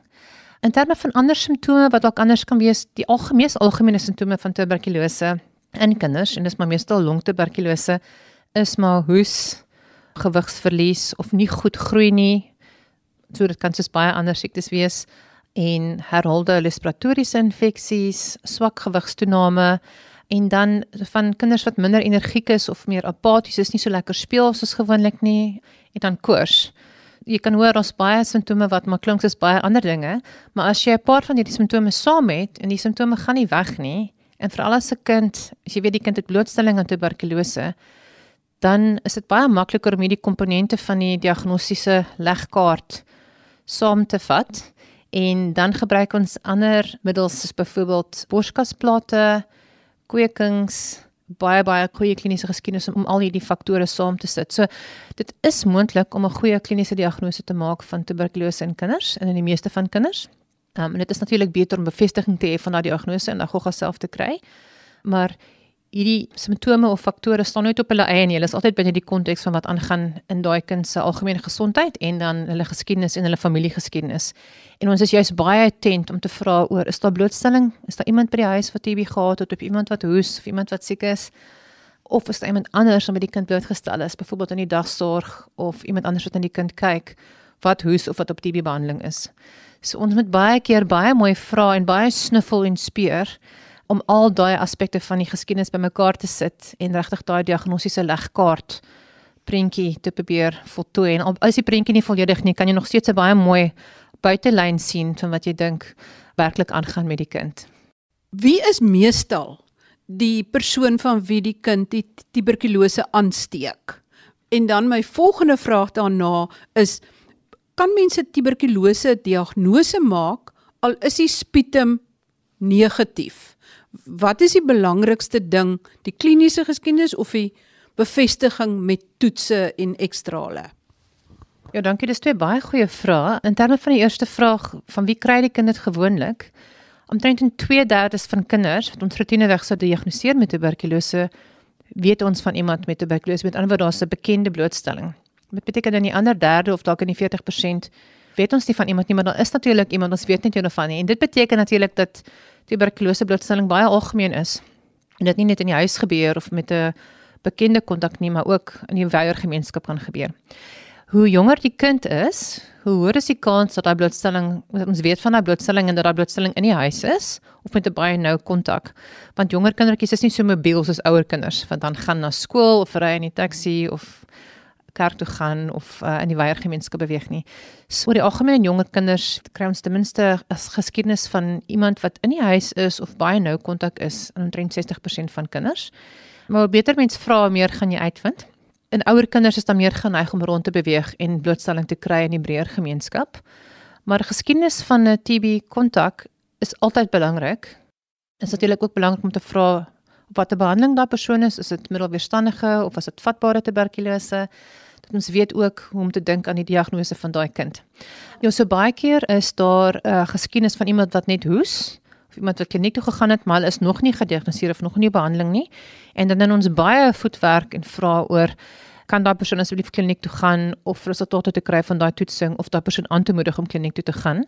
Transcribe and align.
In 0.64 0.72
terme 0.72 0.96
van 0.96 1.12
ander 1.12 1.36
simptome 1.36 1.90
wat 1.92 2.02
dalk 2.02 2.20
anders 2.20 2.46
kan 2.48 2.58
wees, 2.58 2.86
die 2.96 3.06
algemeen 3.12 3.52
algemene 3.60 4.00
simptome 4.00 4.38
van 4.38 4.54
tuberkulose 4.56 5.36
in 5.74 5.98
kinders 5.98 6.38
en 6.38 6.44
dis 6.44 6.56
maar 6.56 6.70
meestal 6.70 7.02
longtuberkulose 7.02 8.00
is 8.54 8.76
maar 8.78 9.04
hoes, 9.10 9.64
gewigsverlies 10.14 11.16
of 11.18 11.32
nie 11.32 11.50
goed 11.50 11.78
groei 11.78 12.12
nie. 12.12 12.54
So 13.34 13.48
dit 13.50 13.60
kan 13.60 13.74
soos 13.74 13.90
baie 13.90 14.14
ander 14.14 14.38
siektes 14.38 14.70
wees 14.70 15.04
en 15.58 15.98
herhaalde 16.10 16.62
respiratoriese 16.62 17.42
infeksies, 17.42 18.38
swak 18.44 18.86
gewigstoename 18.86 19.80
en 20.34 20.48
dan 20.50 20.84
van 21.12 21.34
kinders 21.36 21.66
wat 21.68 21.78
minder 21.78 22.02
energiek 22.02 22.50
is 22.50 22.70
of 22.70 22.88
meer 22.88 23.06
apaties 23.06 23.60
is, 23.62 23.74
nie 23.74 23.82
so 23.82 23.92
lekker 23.94 24.18
speel 24.18 24.54
soos 24.54 24.78
gewoonlik 24.80 25.22
nie 25.22 25.62
en 25.94 26.08
dan 26.08 26.18
koors. 26.22 26.72
Jy 27.26 27.40
kan 27.40 27.56
hoor 27.56 27.78
ons 27.80 27.94
baie 27.96 28.24
simptome 28.28 28.68
wat 28.68 28.88
maar 28.90 29.00
klink 29.00 29.22
soos 29.24 29.38
baie 29.40 29.62
ander 29.64 29.82
dinge, 29.82 30.18
maar 30.54 30.70
as 30.72 30.84
jy 30.84 30.94
'n 30.94 31.04
paar 31.06 31.24
van 31.24 31.38
hierdie 31.38 31.56
simptome 31.56 31.92
saam 31.92 32.30
het 32.30 32.60
en 32.60 32.70
die 32.70 32.78
simptome 32.78 33.16
gaan 33.16 33.36
nie 33.36 33.48
weg 33.48 33.78
nie 33.78 34.14
en 34.40 34.50
veral 34.50 34.74
as 34.74 34.92
'n 34.92 35.00
kind, 35.04 35.54
as 35.66 35.74
jy 35.74 35.82
weet 35.82 35.94
die 35.94 36.04
kind 36.04 36.18
het 36.18 36.28
blootstelling 36.28 36.78
aan 36.78 36.86
tuberkulose, 36.86 37.74
dan 38.60 39.00
is 39.06 39.14
dit 39.14 39.28
baie 39.28 39.48
makliker 39.48 39.94
om 39.94 40.02
hierdie 40.02 40.22
komponente 40.22 40.78
van 40.78 41.00
die 41.00 41.18
diagnostiese 41.18 42.06
legkaart 42.18 43.04
saam 43.66 44.06
te 44.06 44.20
vat 44.20 44.74
en 45.12 45.54
dan 45.54 45.74
gebruik 45.74 46.14
ons 46.14 46.38
ander 46.44 46.84
middels 47.04 47.42
soos 47.42 47.54
byvoorbeeld 47.54 48.26
borskasplate 48.30 49.46
kwekings 50.08 51.04
baie 51.40 51.64
baie 51.64 51.88
goeie 51.94 52.16
kliniese 52.16 52.48
geskiedenis 52.48 52.90
om 52.92 53.06
al 53.06 53.20
hierdie 53.20 53.42
faktore 53.42 53.86
saam 53.86 54.18
te 54.18 54.28
sit. 54.28 54.54
So 54.54 54.66
dit 55.16 55.34
is 55.42 55.64
moontlik 55.66 56.16
om 56.16 56.26
'n 56.26 56.30
goeie 56.40 56.60
kliniese 56.60 56.96
diagnose 56.96 57.44
te 57.44 57.54
maak 57.54 57.84
van 57.84 58.04
tuberkulose 58.04 58.64
in 58.64 58.76
kinders 58.76 59.18
en 59.18 59.28
in 59.28 59.36
die 59.36 59.44
meeste 59.44 59.70
van 59.70 59.90
kinders. 59.90 60.28
Um, 60.74 60.94
en 60.94 60.98
dit 60.98 61.10
is 61.10 61.20
natuurlik 61.20 61.52
beter 61.52 61.78
om 61.78 61.84
bevestiging 61.84 62.40
te 62.40 62.48
hê 62.48 62.58
van 62.58 62.72
daardie 62.72 62.92
diagnose 62.92 63.32
en 63.32 63.38
dan 63.38 63.48
gou 63.48 63.72
self 63.72 63.98
te 63.98 64.08
kry. 64.08 64.40
Maar 65.04 65.36
hierdie 65.94 66.26
simptome 66.34 66.90
of 66.90 67.04
faktore 67.06 67.44
staan 67.46 67.68
nooit 67.68 67.80
op 67.80 67.92
hulle 67.94 68.06
eie 68.10 68.26
nie. 68.26 68.40
Hulle 68.40 68.48
is 68.50 68.56
altyd 68.58 68.76
binne 68.80 68.94
die 68.96 69.04
konteks 69.06 69.46
van 69.46 69.54
wat 69.54 69.68
aangaan 69.70 70.08
in 70.34 70.42
daai 70.46 70.64
kind 70.66 70.88
se 70.90 71.02
algemene 71.02 71.42
gesondheid 71.44 72.00
en 72.02 72.18
dan 72.22 72.40
hulle 72.50 72.66
geskiedenis 72.66 73.18
en 73.20 73.28
hulle 73.28 73.38
familiegeskiedenis. 73.38 74.32
En 74.82 74.90
ons 74.90 75.04
is 75.06 75.14
juis 75.14 75.34
baie 75.38 75.68
attent 75.70 76.10
om 76.10 76.20
te 76.20 76.32
vra 76.34 76.64
oor 76.74 76.90
is 76.90 77.00
daar 77.04 77.14
blootstelling? 77.14 77.70
Is 77.88 78.00
daar 78.00 78.10
iemand 78.10 78.32
by 78.34 78.42
die 78.42 78.50
huis 78.56 78.72
wat 78.74 78.86
TB 78.88 79.06
gehad 79.12 79.46
het 79.46 79.54
of 79.54 79.62
iemand 79.62 79.94
wat 79.94 80.06
hoes 80.08 80.40
of 80.42 80.48
iemand 80.50 80.74
wat 80.74 80.84
siek 80.84 81.06
is? 81.06 81.30
Of 82.10 82.30
is 82.30 82.42
daar 82.42 82.50
iemand 82.50 82.72
anders 82.72 83.06
wat 83.06 83.14
met 83.20 83.28
die 83.28 83.32
kind 83.32 83.48
blootgestel 83.48 84.02
is, 84.02 84.16
byvoorbeeld 84.18 84.52
in 84.58 84.64
die 84.66 84.72
dagsorg 84.74 85.48
of 85.56 85.84
iemand 85.84 86.06
anders 86.10 86.26
wat 86.26 86.36
aan 86.36 86.48
die 86.48 86.54
kind 86.54 86.74
kyk 86.74 87.14
wat 87.64 87.86
hoes 87.86 88.08
of 88.10 88.18
wat 88.18 88.34
op 88.34 88.42
TB 88.42 88.66
behandeling 88.66 89.04
is? 89.06 89.30
So 89.82 90.02
ons 90.02 90.16
moet 90.18 90.32
baie 90.32 90.58
keer 90.60 90.88
baie 90.90 91.14
mooi 91.14 91.36
vra 91.36 91.76
en 91.76 91.86
baie 91.86 92.10
sniffel 92.12 92.66
en 92.66 92.78
speur 92.78 93.30
om 93.94 94.02
al 94.10 94.32
daai 94.34 94.56
aspekte 94.58 95.00
van 95.00 95.22
die 95.22 95.30
geskiedenis 95.30 95.72
bymekaar 95.74 96.18
te 96.18 96.28
sit 96.28 96.74
en 96.82 96.96
regtig 96.98 97.24
daai 97.30 97.44
diagnostiese 97.46 98.04
legkaart 98.06 98.80
prentjie 99.46 99.98
te 100.02 100.12
probeer 100.16 100.58
voltooi 100.76 101.18
en 101.18 101.36
as 101.46 101.60
die 101.60 101.66
prentjie 101.68 101.96
nie 101.98 102.06
volledig 102.06 102.44
nie 102.48 102.56
kan 102.58 102.70
jy 102.70 102.76
nog 102.76 102.88
steeds 102.90 103.10
'n 103.10 103.16
baie 103.16 103.36
mooi 103.36 103.72
buitelyn 104.24 104.80
sien 104.80 105.14
van 105.20 105.30
wat 105.36 105.46
jy 105.46 105.54
dink 105.54 105.94
werklik 106.40 106.72
aangaan 106.72 107.08
met 107.08 107.18
die 107.18 107.30
kind. 107.30 107.68
Wie 108.32 108.60
is 108.70 108.80
meestal 108.80 109.60
die 110.08 110.44
persoon 110.44 111.00
van 111.00 111.22
wie 111.28 111.42
die 111.42 111.58
kind 111.62 111.92
die 111.92 112.06
tuberkulose 112.32 113.06
aansteek? 113.12 114.02
En 114.50 114.66
dan 114.66 114.88
my 114.88 115.04
volgende 115.04 115.58
vraag 115.58 115.92
daarna 115.92 116.48
is 116.74 117.02
kan 117.76 117.94
mense 117.94 118.24
tuberkulose 118.32 119.16
diagnose 119.24 120.00
maak 120.00 120.54
al 120.80 120.96
is 121.02 121.16
die 121.16 121.28
sputum 121.28 122.00
negatief? 122.58 123.53
Wat 124.06 124.42
is 124.42 124.56
die 124.58 124.66
belangrikste 124.66 125.40
ding, 125.48 125.78
die 126.02 126.14
kliniese 126.18 126.66
geskiedenis 126.66 127.16
of 127.16 127.32
die 127.32 127.54
bevestiging 127.96 128.80
met 128.82 129.04
toetse 129.18 129.74
en 129.78 129.96
ekstrale? 130.02 130.70
Ja, 131.74 131.82
dankie. 131.82 132.08
Dis 132.08 132.22
twee 132.22 132.36
baie 132.38 132.62
goeie 132.62 132.88
vrae. 132.88 133.40
In 133.42 133.56
terme 133.58 133.80
van 133.82 133.96
die 133.96 134.02
eerste 134.02 134.26
vraag, 134.30 134.76
van 134.94 135.06
wie 135.10 135.18
kry 135.18 135.40
die 135.42 135.50
kind 135.50 135.72
dit 135.72 135.80
gewoonlik? 135.82 136.52
Omtrent 137.14 137.42
2/3 137.58 138.28
van 138.30 138.46
kinders 138.46 138.90
wat 138.94 139.02
ons 139.04 139.18
routineweg 139.18 139.66
sou 139.66 139.78
diagnoseer 139.78 140.38
met 140.38 140.50
tuberkulose, 140.50 141.30
weet 141.88 142.22
ons 142.22 142.42
van 142.42 142.56
iemand 142.56 142.86
met 142.86 142.98
tuberkulose. 142.98 143.46
Met 143.46 143.56
ander 143.56 143.70
woorde, 143.70 143.84
daar's 143.84 144.02
'n 144.02 144.08
bekende 144.08 144.52
blootstelling. 144.52 145.14
Dit 145.50 145.64
beteken 145.64 145.92
dan 145.92 146.02
die 146.02 146.16
ander 146.16 146.40
derde 146.40 146.74
of 146.74 146.82
dalk 146.82 147.02
in 147.02 147.08
die 147.08 147.16
40% 147.16 147.90
weet 148.36 148.54
ons 148.54 148.68
nie 148.68 148.76
van 148.76 148.88
iemand 148.88 149.08
nie, 149.08 149.16
maar 149.16 149.24
daar 149.24 149.40
is 149.40 149.52
natuurlik 149.52 149.92
iemand 149.92 150.12
ons 150.12 150.26
weet 150.26 150.44
net 150.44 150.54
hiervan 150.54 150.88
nie. 150.88 151.00
En 151.00 151.06
dit 151.06 151.20
beteken 151.20 151.58
natuurlik 151.58 151.96
dat 151.96 152.22
tuberkulose 152.66 153.26
blootstelling 153.26 153.68
baie 153.68 153.86
algemeen 153.86 154.34
is. 154.34 154.62
En 155.20 155.26
dit 155.26 155.38
nie 155.38 155.46
net 155.46 155.60
in 155.60 155.70
die 155.72 155.76
huis 155.76 155.98
gebeur 155.98 156.36
of 156.36 156.52
met 156.52 156.72
'n 156.72 156.94
bekende 157.42 157.82
kontak 157.82 158.20
nie, 158.20 158.32
maar 158.32 158.46
ook 158.46 158.74
in 158.88 158.96
die 158.96 159.08
wyeer 159.08 159.36
gemeenskap 159.36 159.86
kan 159.86 160.00
gebeur. 160.00 160.30
Hoe 161.08 161.30
jonger 161.30 161.60
die 161.62 161.74
kind 161.76 162.06
is, 162.06 162.62
hoe 162.84 162.94
hoër 162.94 163.16
is 163.16 163.26
die 163.26 163.38
kans 163.38 163.74
dat 163.74 163.86
hy 163.86 163.94
blootstelling, 163.96 164.64
ons 164.72 165.02
weet 165.06 165.22
van 165.22 165.34
hy 165.34 165.42
blootstelling 165.42 165.90
en 165.90 165.96
dat 165.96 166.06
hy 166.06 166.14
blootstelling 166.14 166.54
in 166.60 166.64
die 166.64 166.74
huis 166.74 167.04
is 167.04 167.40
of 167.64 167.74
met 167.74 167.88
'n 167.88 167.94
baie 167.94 168.18
nou 168.18 168.38
kontak. 168.38 168.94
Want 169.36 169.52
jonger 169.52 169.74
kindertjies 169.74 170.12
is 170.12 170.22
nie 170.22 170.30
so 170.30 170.44
mobiel 170.44 170.84
soos 170.84 171.04
ouer 171.04 171.24
kinders, 171.24 171.68
want 171.70 171.82
dan 171.82 171.96
gaan 171.96 172.20
na 172.20 172.32
skool 172.32 172.82
of 172.82 172.96
ry 172.96 173.16
in 173.16 173.22
die 173.22 173.34
taxi 173.34 173.88
of 173.88 174.26
kerk 174.94 175.18
toe 175.18 175.28
gaan 175.28 175.72
of 175.74 176.02
uh, 176.02 176.22
in 176.22 176.32
die 176.32 176.38
wyeer 176.38 176.56
gemeenskap 176.56 177.00
beweeg 177.00 177.30
nie. 177.30 177.44
So 177.88 178.14
die 178.14 178.24
algemene 178.24 178.64
jonger 178.64 178.90
kinders 178.92 179.42
kry 179.52 179.68
ons 179.68 179.82
ten 179.82 179.94
minste 179.94 180.40
'n 180.50 180.58
geskiedenis 180.76 181.28
van 181.28 181.62
iemand 181.68 182.02
wat 182.02 182.18
in 182.22 182.30
die 182.30 182.42
huis 182.42 182.74
is 182.74 183.00
of 183.00 183.18
baie 183.18 183.40
nou 183.40 183.58
kontak 183.58 184.00
is 184.00 184.32
in 184.36 184.44
omtrent 184.44 184.74
60% 184.74 185.32
van 185.32 185.50
kinders. 185.50 185.92
Maar 186.48 186.70
beter 186.70 186.96
mens 186.96 187.18
vra 187.18 187.50
meer 187.50 187.70
gaan 187.70 187.92
jy 187.92 188.00
uitvind. 188.00 188.46
In 188.90 189.04
ouer 189.04 189.28
kinders 189.28 189.58
is 189.58 189.66
dan 189.66 189.78
meer 189.78 189.92
geneig 189.92 190.34
om 190.34 190.44
rond 190.44 190.64
te 190.64 190.72
beweeg 190.72 191.16
en 191.18 191.42
blootstelling 191.42 191.88
te 191.88 191.96
kry 191.96 192.24
in 192.24 192.32
die 192.32 192.40
breër 192.40 192.66
gemeenskap. 192.66 193.42
Maar 194.04 194.24
geskiedenis 194.24 194.82
van 194.82 195.08
'n 195.08 195.18
TB 195.18 195.62
kontak 195.68 196.26
is 196.60 196.80
altyd 196.80 197.10
belangrik. 197.10 197.80
Is 198.38 198.52
natuurlik 198.52 198.84
ook 198.84 198.94
belangrik 198.94 199.24
om 199.24 199.32
te 199.32 199.40
vra 199.40 199.90
wat 200.34 200.52
'n 200.52 200.58
behandeling 200.58 200.96
daai 200.96 201.08
persoon 201.08 201.44
is, 201.44 201.58
is 201.58 201.68
dit 201.68 201.90
middelweerstandige 201.90 202.84
of 202.86 202.98
is 202.98 203.06
dit 203.06 203.22
vatbare 203.22 203.62
tuberkulose? 203.62 204.50
dat 205.04 205.14
ons 205.14 205.28
weet 205.30 205.54
ook 205.54 205.88
hoe 205.92 206.02
om 206.02 206.12
te 206.12 206.24
dink 206.24 206.48
aan 206.48 206.56
die 206.56 206.68
diagnose 206.68 207.16
van 207.16 207.32
daai 207.32 207.52
kind. 207.52 207.82
Ja, 208.40 208.52
so 208.52 208.66
baie 208.66 208.94
keer 208.94 209.24
is 209.30 209.54
daar 209.56 210.00
'n 210.04 210.08
uh, 210.08 210.28
geskiedenis 210.28 210.76
van 210.76 210.88
iemand 210.88 211.14
wat 211.14 211.26
net 211.26 211.44
hoes 211.44 212.00
of 212.30 212.36
iemand 212.36 212.58
wat 212.58 212.68
kliniek 212.68 212.94
toe 212.94 213.04
gegaan 213.04 213.30
het, 213.30 213.44
maar 213.44 213.56
hulle 213.56 213.68
is 213.68 213.78
nog 213.78 214.02
nie 214.02 214.14
gediagnoseer 214.14 214.70
of 214.70 214.82
nog 214.82 214.96
nie 214.96 215.10
behandeling 215.10 215.52
nie. 215.52 215.70
En 216.14 216.28
dan 216.28 216.42
in 216.42 216.52
ons 216.52 216.74
baie 216.74 217.14
voetwerk 217.14 217.74
en 217.74 217.84
vra 217.84 218.26
oor 218.28 218.54
kan 219.06 219.24
daai 219.24 219.36
persoon 219.36 219.60
asseblief 219.60 219.90
kliniek 219.90 220.22
toe 220.22 220.32
gaan 220.32 220.74
of 220.84 221.06
resultate 221.06 221.52
te 221.52 221.62
kry 221.62 221.84
van 221.84 221.98
daai 221.98 222.12
toetsing 222.12 222.58
of 222.58 222.70
daai 222.70 222.82
persoon 222.82 223.06
aan 223.10 223.24
te 223.24 223.34
moedig 223.34 223.58
om 223.58 223.68
kliniek 223.68 223.94
toe 223.94 224.04
te 224.04 224.14
gaan. 224.14 224.44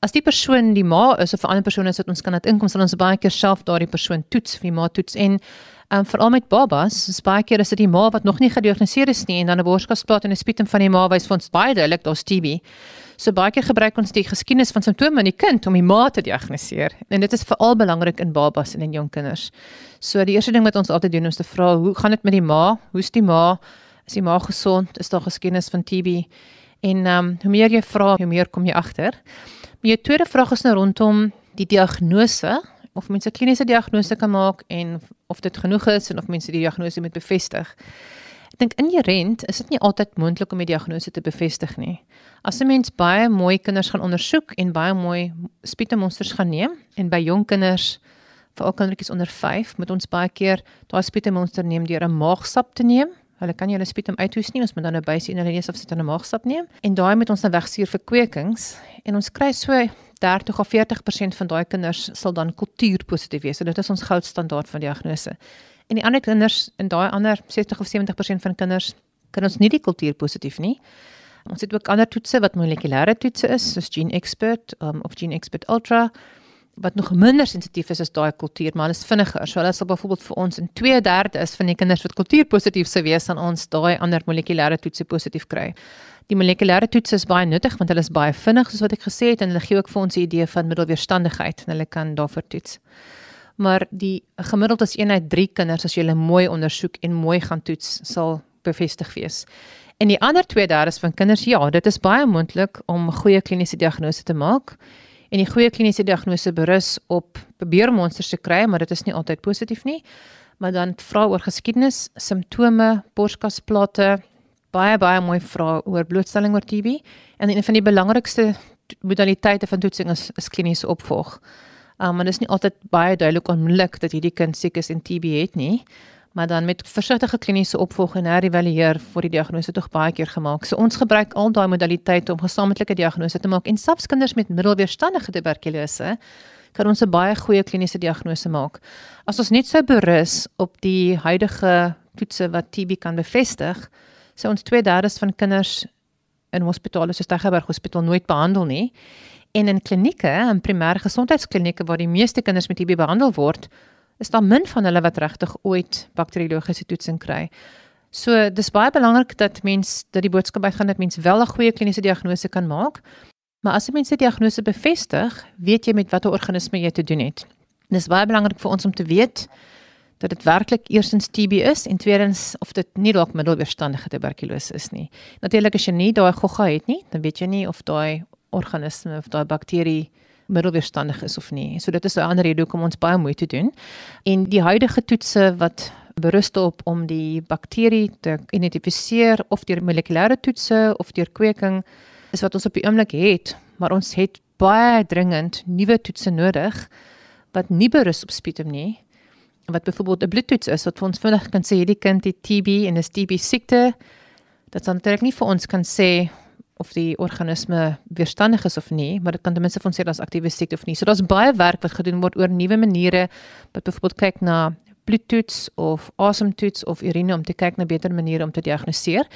As 0.00 0.12
die 0.12 0.22
persoon 0.22 0.74
die 0.74 0.84
ma 0.84 1.16
is 1.18 1.34
of 1.34 1.44
'n 1.44 1.46
ander 1.46 1.62
persoon 1.62 1.86
is 1.86 1.98
wat 1.98 2.08
ons 2.08 2.22
kan 2.22 2.32
dit 2.32 2.46
inkom, 2.46 2.68
sal 2.68 2.80
ons 2.80 2.94
baie 2.94 3.16
keer 3.16 3.30
self 3.30 3.62
daardie 3.64 3.90
persoon 3.90 4.24
toets, 4.28 4.60
wie 4.60 4.72
ma 4.72 4.88
toets 4.88 5.14
en 5.14 5.40
Um 5.92 6.04
veral 6.06 6.30
met 6.30 6.44
babas, 6.46 7.18
baie 7.26 7.42
keer 7.42 7.58
is 7.58 7.72
dit 7.72 7.80
die 7.82 7.88
ma 7.90 8.04
wat 8.14 8.22
nog 8.22 8.36
nie 8.38 8.50
gediagnoseer 8.54 9.10
is 9.10 9.24
nie 9.26 9.40
en 9.40 9.48
dan 9.50 9.58
'n 9.58 9.64
borskasplaat 9.66 10.24
en 10.24 10.30
'n 10.30 10.36
sputum 10.36 10.66
van 10.66 10.80
die 10.80 10.88
ma 10.88 11.08
wys 11.08 11.26
vir 11.26 11.34
ons 11.34 11.50
baie 11.50 11.74
duidelik 11.74 12.04
daar's 12.04 12.22
TB. 12.22 12.62
So 13.16 13.32
baie 13.32 13.50
keer 13.50 13.62
gebruik 13.62 13.98
ons 13.98 14.12
die 14.12 14.22
geskiedenis 14.22 14.70
van 14.70 14.82
simptome 14.82 15.18
in 15.18 15.24
die 15.24 15.36
kind 15.36 15.66
om 15.66 15.72
die 15.72 15.82
ma 15.82 16.08
te 16.08 16.22
diagnoseer. 16.22 16.92
En 17.08 17.20
dit 17.20 17.32
is 17.32 17.42
veral 17.42 17.74
belangrik 17.76 18.20
in 18.20 18.32
babas 18.32 18.74
en 18.74 18.82
in 18.82 18.92
jong 18.92 19.10
kinders. 19.10 19.50
So 19.98 20.24
die 20.24 20.34
eerste 20.34 20.52
ding 20.52 20.64
wat 20.64 20.76
ons 20.76 20.90
altyd 20.90 21.12
doen 21.12 21.26
is 21.26 21.36
te 21.36 21.44
vra, 21.44 21.76
hoe 21.76 21.94
gaan 21.94 22.10
dit 22.10 22.22
met 22.22 22.32
die 22.32 22.42
ma? 22.42 22.78
Hoe's 22.92 23.10
die 23.10 23.22
ma? 23.22 23.58
Is 24.10 24.16
die 24.18 24.24
ma 24.26 24.40
gesond? 24.42 24.98
Is 24.98 25.08
daar 25.08 25.20
geskiedenis 25.20 25.68
van 25.70 25.84
TB? 25.86 26.24
En 26.80 27.06
um 27.06 27.26
hoe 27.42 27.50
meer 27.50 27.70
jy 27.70 27.82
vra, 27.82 28.16
hoe 28.18 28.26
meer 28.26 28.48
kom 28.50 28.64
jy 28.66 28.72
agter. 28.74 29.14
My 29.86 29.94
tweede 30.02 30.26
vraag 30.26 30.50
is 30.56 30.64
nou 30.66 30.72
rondom 30.74 31.28
die 31.54 31.66
diagnose 31.70 32.56
of 32.98 33.06
mense 33.06 33.30
kliniese 33.30 33.64
diagnose 33.64 34.16
kan 34.18 34.32
maak 34.34 34.64
en 34.66 34.96
of 35.30 35.44
dit 35.46 35.56
genoeg 35.62 35.86
is 35.94 36.10
en 36.10 36.18
of 36.18 36.26
mense 36.26 36.50
die 36.50 36.58
diagnose 36.58 37.00
moet 37.00 37.14
bevestig. 37.14 37.70
Ek 38.50 38.58
dink 38.64 38.74
inherënt 38.82 39.46
is 39.46 39.62
dit 39.62 39.76
nie 39.76 39.78
altyd 39.78 40.18
moontlik 40.18 40.50
om 40.50 40.58
die 40.58 40.72
diagnose 40.72 41.14
te 41.14 41.22
bevestig 41.22 41.76
nie. 41.78 42.00
As 42.42 42.58
'n 42.58 42.66
mens 42.66 42.90
baie 42.90 43.28
mooi 43.28 43.58
kinders 43.58 43.94
gaan 43.94 44.02
ondersoek 44.02 44.58
en 44.58 44.72
baie 44.72 44.94
mooi 44.94 45.32
spietemonsters 45.62 46.32
gaan 46.32 46.50
neem 46.50 46.74
en 46.96 47.08
by 47.08 47.22
jong 47.22 47.46
kinders 47.46 48.00
veral 48.58 48.72
kindertjies 48.72 49.10
onder 49.10 49.26
5 49.26 49.78
moet 49.78 49.90
ons 49.90 50.08
baie 50.08 50.28
keer 50.28 50.62
daai 50.88 51.02
spietemonster 51.02 51.64
neem 51.64 51.86
deur 51.86 52.02
'n 52.02 52.18
maagsap 52.18 52.74
te 52.74 52.82
neem 52.82 53.19
Hulle 53.40 53.54
kan 53.56 53.70
nie 53.70 53.76
hulle 53.78 53.88
sputum 53.88 54.18
uithoes 54.20 54.52
nie. 54.52 54.60
Ons 54.60 54.74
moet 54.76 54.84
dan 54.84 54.96
'n 54.96 55.04
buis 55.04 55.28
in 55.28 55.38
hulle 55.40 55.52
neus 55.52 55.68
of 55.68 55.76
sit 55.76 55.90
in 55.92 55.98
'n 55.98 56.04
maagsap 56.04 56.44
neem 56.44 56.66
en 56.82 56.94
daai 56.94 57.16
moet 57.16 57.30
ons 57.30 57.40
dan 57.40 57.52
wegstuur 57.52 57.86
vir 57.86 58.00
kwekings 58.04 58.76
en 59.04 59.14
ons 59.14 59.30
kry 59.30 59.52
so 59.52 59.72
30 60.20 60.58
of 60.58 60.68
40% 60.68 61.34
van 61.34 61.46
daai 61.46 61.64
kinders 61.64 62.10
sal 62.12 62.32
dan 62.32 62.54
kultuurpositief 62.54 63.42
wees. 63.42 63.56
So 63.56 63.64
dit 63.64 63.78
is 63.78 63.90
ons 63.90 64.02
goudstandaard 64.02 64.68
van 64.68 64.80
diagnose. 64.80 65.36
En 65.88 65.96
die 65.96 66.04
ander 66.04 66.20
kinders 66.20 66.70
en 66.76 66.88
daai 66.88 67.10
ander 67.10 67.40
60 67.46 67.80
of 67.80 67.86
70% 67.86 68.42
van 68.42 68.54
kinders 68.54 68.94
kan 69.30 69.44
ons 69.44 69.56
nie 69.56 69.68
die 69.68 69.80
kultuurpositief 69.80 70.58
nie. 70.58 70.80
Ons 71.50 71.60
het 71.60 71.72
ook 71.74 71.88
ander 71.88 72.08
toetse 72.08 72.40
wat 72.40 72.54
molekulêre 72.54 73.14
toetse 73.18 73.48
is, 73.48 73.72
soos 73.72 73.88
Gene 73.90 74.12
Expert 74.12 74.74
um, 74.80 75.00
of 75.02 75.16
Gene 75.16 75.34
Expert 75.34 75.64
Ultra 75.68 76.10
wat 76.80 76.94
nog 76.94 77.10
minder 77.12 77.46
sensitief 77.46 77.90
is 77.90 78.00
as 78.00 78.10
daai 78.16 78.32
kultuur, 78.32 78.72
maar 78.74 78.90
is 78.90 79.04
vinniger. 79.04 79.46
So 79.48 79.60
hulle 79.60 79.72
sal 79.76 79.86
byvoorbeeld 79.90 80.22
vir 80.22 80.36
ons 80.36 80.58
in 80.58 80.68
2/3 80.80 81.40
is 81.42 81.54
van 81.56 81.66
die 81.66 81.74
kinders 81.74 82.02
wat 82.02 82.14
kultuurpositief 82.16 82.88
sou 82.88 83.02
wees 83.02 83.28
aan 83.28 83.38
ons 83.38 83.68
daai 83.68 83.98
ander 83.98 84.22
molekulêre 84.26 84.78
toetse 84.78 85.04
positief 85.04 85.46
kry. 85.46 85.74
Die 86.26 86.36
molekulêre 86.36 86.88
toetse 86.88 87.14
is 87.14 87.26
baie 87.26 87.46
nuttig 87.46 87.76
want 87.78 87.90
hulle 87.90 88.00
is 88.00 88.10
baie 88.10 88.32
vinnig 88.32 88.70
soos 88.70 88.80
wat 88.80 88.92
ek 88.92 89.02
gesê 89.02 89.32
het 89.34 89.42
en 89.42 89.48
hulle 89.52 89.60
gee 89.60 89.76
ook 89.76 89.88
vir 89.88 90.02
ons 90.02 90.16
'n 90.16 90.20
idee 90.20 90.46
van 90.46 90.66
middelweerstandigheid 90.66 91.64
en 91.66 91.72
hulle 91.72 91.86
kan 91.86 92.14
daarvoor 92.14 92.46
toets. 92.48 92.78
Maar 93.56 93.86
die 93.90 94.22
gemiddeld 94.36 94.80
is 94.80 94.96
1 94.96 95.10
uit 95.10 95.28
3 95.30 95.48
kinders 95.52 95.84
as 95.84 95.94
jy 95.94 96.02
hulle 96.02 96.14
mooi 96.14 96.48
ondersoek 96.48 96.96
en 97.02 97.12
mooi 97.12 97.40
gaan 97.40 97.62
toets 97.62 98.00
sal 98.02 98.42
bevestig 98.62 99.14
wees. 99.14 99.44
En 99.98 100.08
die 100.08 100.20
ander 100.20 100.46
2/3 100.46 100.98
van 101.00 101.14
kinders, 101.14 101.44
ja, 101.44 101.70
dit 101.70 101.86
is 101.86 101.98
baie 101.98 102.26
moontlik 102.26 102.80
om 102.86 103.12
goeie 103.12 103.42
kliniese 103.42 103.76
diagnose 103.76 104.22
te 104.22 104.34
maak. 104.34 104.76
En 105.30 105.38
die 105.38 105.46
goeie 105.46 105.70
kliniese 105.70 106.04
diagnose 106.06 106.52
berus 106.52 106.96
op 107.06 107.38
bebeermonsters 107.62 108.32
te 108.32 108.38
kry, 108.38 108.64
maar 108.66 108.82
dit 108.82 108.90
is 108.90 109.04
nie 109.06 109.14
altyd 109.14 109.42
positief 109.44 109.84
nie. 109.86 110.00
Maar 110.58 110.74
dan 110.74 110.94
vra 110.98 111.24
oor 111.30 111.40
geskiedenis, 111.40 112.08
simptome, 112.18 113.02
borskasplate, 113.14 114.18
baie 114.74 114.98
baie 115.02 115.22
mooi 115.22 115.38
vra 115.40 115.80
oor 115.84 116.06
blootstelling 116.06 116.54
oor 116.54 116.66
TB 116.66 117.00
en 117.42 117.50
een 117.50 117.64
van 117.66 117.74
die 117.74 117.82
belangrikste 117.82 118.52
modaliteite 119.06 119.66
van 119.66 119.82
toetsing 119.82 120.10
is, 120.10 120.28
is 120.38 120.50
kliniese 120.50 120.88
opvolg. 120.90 121.38
Um, 121.98 122.16
maar 122.16 122.24
dit 122.24 122.34
is 122.34 122.42
nie 122.42 122.48
altyd 122.48 122.76
baie 122.90 123.16
duidelik 123.16 123.48
onmiddellik 123.48 123.98
dat 124.00 124.14
hierdie 124.14 124.34
kind 124.34 124.56
siek 124.56 124.78
is 124.80 124.90
en 124.90 125.02
TB 125.02 125.34
het 125.40 125.58
nie 125.58 125.82
maar 126.32 126.46
dan 126.46 126.64
met 126.64 126.82
versigtige 126.88 127.38
kliniese 127.38 127.78
opvolg 127.78 128.14
en 128.16 128.24
herëvalueer 128.24 129.00
vir 129.12 129.26
die 129.26 129.30
diagnose 129.30 129.72
tog 129.72 129.88
baie 129.90 130.12
keer 130.12 130.30
gemaak. 130.30 130.64
So 130.64 130.76
ons 130.76 130.96
gebruik 130.96 131.34
al 131.34 131.50
daai 131.52 131.66
modaliteite 131.66 132.32
om 132.32 132.40
gesamentlike 132.40 132.94
diagnose 132.94 133.38
te 133.38 133.48
maak 133.48 133.66
en 133.66 133.76
selfs 133.76 134.06
kinders 134.06 134.34
met 134.38 134.48
middelweerstandige 134.48 135.32
tuberkulose 135.32 136.16
kan 136.72 136.86
ons 136.86 137.02
'n 137.02 137.10
baie 137.10 137.34
goeie 137.34 137.62
kliniese 137.62 137.98
diagnose 137.98 138.48
maak. 138.48 138.78
As 139.26 139.38
ons 139.38 139.50
net 139.50 139.66
sou 139.66 139.82
berus 139.82 140.46
op 140.56 140.80
die 140.80 141.16
huidige 141.16 141.94
toetse 142.16 142.50
wat 142.50 142.70
TB 142.70 142.98
kan 142.98 143.16
bevestig, 143.16 143.90
sou 144.34 144.50
ons 144.50 144.62
2/3 144.62 145.18
van 145.18 145.34
kinders 145.34 145.86
in 146.52 146.62
hospitale 146.62 147.12
soos 147.12 147.26
Tygerberg 147.26 147.66
Hospitaal 147.66 148.02
nooit 148.02 148.26
behandel 148.26 148.64
nie. 148.64 148.92
En 149.52 149.68
in 149.68 149.82
klinieke, 149.82 150.30
in 150.50 150.60
primêre 150.60 151.00
gesondheidsklinieke 151.02 151.84
waar 151.84 151.96
die 151.96 152.08
meeste 152.08 152.42
kinders 152.42 152.68
met 152.68 152.76
TB 152.76 152.96
behandel 152.96 153.32
word, 153.32 153.68
is 154.20 154.30
daar 154.30 154.44
min 154.44 154.66
van 154.66 154.84
hulle 154.84 155.00
wat 155.00 155.18
regtig 155.18 155.56
ooit 155.62 156.08
bakteriologiese 156.14 156.84
toetsing 156.84 157.18
kry. 157.18 157.48
So 158.10 158.50
dis 158.50 158.70
baie 158.74 158.90
belangrik 158.90 159.36
dat 159.38 159.62
mens 159.62 160.04
dat 160.10 160.22
die 160.22 160.30
boodskap 160.30 160.64
uitgaan 160.64 160.90
dat 160.90 160.98
mens 160.98 161.16
wel 161.16 161.40
'n 161.40 161.46
goeie 161.46 161.72
kliniese 161.72 162.00
diagnose 162.00 162.48
kan 162.48 162.66
maak. 162.66 163.00
Maar 163.60 163.72
as 163.74 163.88
'n 163.88 163.92
mens 163.92 164.10
'n 164.10 164.16
diagnose 164.16 164.62
bevestig, 164.62 165.46
weet 165.56 165.86
jy 165.86 165.92
met 165.92 166.10
watter 166.10 166.30
organisme 166.30 166.80
jy 166.80 166.90
te 166.90 167.02
doen 167.02 167.18
het. 167.18 167.46
Dis 167.88 168.06
baie 168.06 168.26
belangrik 168.26 168.58
vir 168.58 168.70
ons 168.70 168.84
om 168.84 168.92
te 168.92 169.04
weet 169.04 169.48
dat 170.18 170.30
dit 170.30 170.42
werklik 170.42 170.88
eerstens 170.88 171.28
TB 171.28 171.52
is 171.52 171.86
en 171.86 171.96
tweedens 171.96 172.54
of 172.58 172.72
dit 172.72 172.86
nie 172.94 173.12
dalk 173.12 173.32
middelweerstandige 173.32 174.08
tuberkulose 174.08 174.74
is 174.74 174.90
nie. 174.90 175.10
Natuurlik 175.40 175.74
as 175.74 175.84
jy 175.84 175.92
nie 175.92 176.12
daai 176.12 176.32
gogga 176.32 176.64
het 176.64 176.86
nie, 176.86 177.04
dan 177.10 177.20
weet 177.20 177.38
jy 177.38 177.46
nie 177.46 177.68
of 177.68 177.82
daai 177.82 178.24
organisme 178.50 179.16
of 179.16 179.28
daai 179.28 179.44
bakterie 179.44 180.10
middelweerstandig 180.50 181.22
is 181.22 181.38
of 181.38 181.50
nie. 181.54 181.78
So 181.80 181.90
dit 181.90 182.04
is 182.04 182.16
'n 182.16 182.20
ander 182.20 182.44
rede 182.44 182.62
hoekom 182.62 182.82
ons 182.82 182.98
baie 182.98 183.18
moeite 183.18 183.46
doen. 183.46 183.72
En 184.24 184.44
die 184.44 184.62
huidige 184.62 185.04
toetse 185.04 185.54
wat 185.56 185.92
berus 186.14 186.50
op 186.50 186.80
om 186.84 187.06
die 187.06 187.42
bakterie 187.42 188.10
te 188.20 188.38
identifiseer 188.50 189.44
of 189.48 189.64
deur 189.64 189.82
molekulêre 189.82 190.40
toetse 190.40 190.94
of 190.98 191.12
deur 191.12 191.30
kweking 191.32 191.84
is 192.30 192.40
wat 192.40 192.54
ons 192.54 192.66
op 192.66 192.74
die 192.74 192.84
oomblik 192.84 193.10
het, 193.10 193.56
maar 193.76 193.92
ons 193.92 194.14
het 194.14 194.40
baie 194.56 195.06
dringend 195.06 195.62
nuwe 195.66 196.00
toetse 196.00 196.30
nodig 196.30 196.88
wat 197.52 197.70
nie 197.70 197.88
berus 197.88 198.22
op 198.22 198.30
sputum 198.30 198.70
nie 198.70 199.00
wat 199.70 199.84
byvoorbeeld 199.84 200.22
'n 200.22 200.28
bloedtoets 200.28 200.68
is 200.68 200.84
wat 200.84 200.98
vir 200.98 201.08
ons 201.08 201.18
vinnig 201.18 201.48
kan 201.48 201.62
sê 201.62 201.74
hierdie 201.74 201.98
kind 201.98 202.24
het 202.24 202.42
TB 202.42 202.86
en 202.86 202.96
is 202.96 203.08
TB 203.08 203.38
siekte. 203.38 203.94
Dit 204.70 204.84
sal 204.84 204.94
natuurlik 204.94 205.22
nie 205.22 205.32
vir 205.32 205.46
ons 205.46 205.66
kan 205.66 205.82
sê 205.82 206.30
of 206.80 206.92
die 206.96 207.12
organisme 207.20 207.98
weerstandig 208.16 208.64
is 208.64 208.78
of 208.80 208.90
nie, 208.90 209.20
maar 209.20 209.36
dit 209.36 209.42
kan 209.44 209.54
ten 209.54 209.62
minste 209.62 209.82
van 209.84 209.92
sê 209.92 210.04
daar's 210.06 210.22
aktiewe 210.24 210.50
siekte 210.50 210.78
of 210.78 210.86
nie. 210.88 210.96
So 210.96 211.04
daar's 211.08 211.22
baie 211.22 211.52
werk 211.56 211.84
wat 211.84 211.98
gedoen 211.98 212.22
word 212.24 212.38
oor 212.40 212.48
nuwe 212.48 212.78
maniere 212.80 213.26
wat 213.74 213.84
byvoorbeeld 213.84 214.16
kyk 214.22 214.40
na 214.40 214.60
bloedtoets 215.04 215.68
of 215.80 216.10
asemtoets 216.16 216.84
of 216.84 217.02
urine 217.02 217.34
om 217.34 217.44
te 217.44 217.54
kyk 217.56 217.76
na 217.76 217.86
beter 217.88 218.14
maniere 218.14 218.46
om 218.46 218.52
te 218.52 218.64
diagnoseer. 218.64 219.28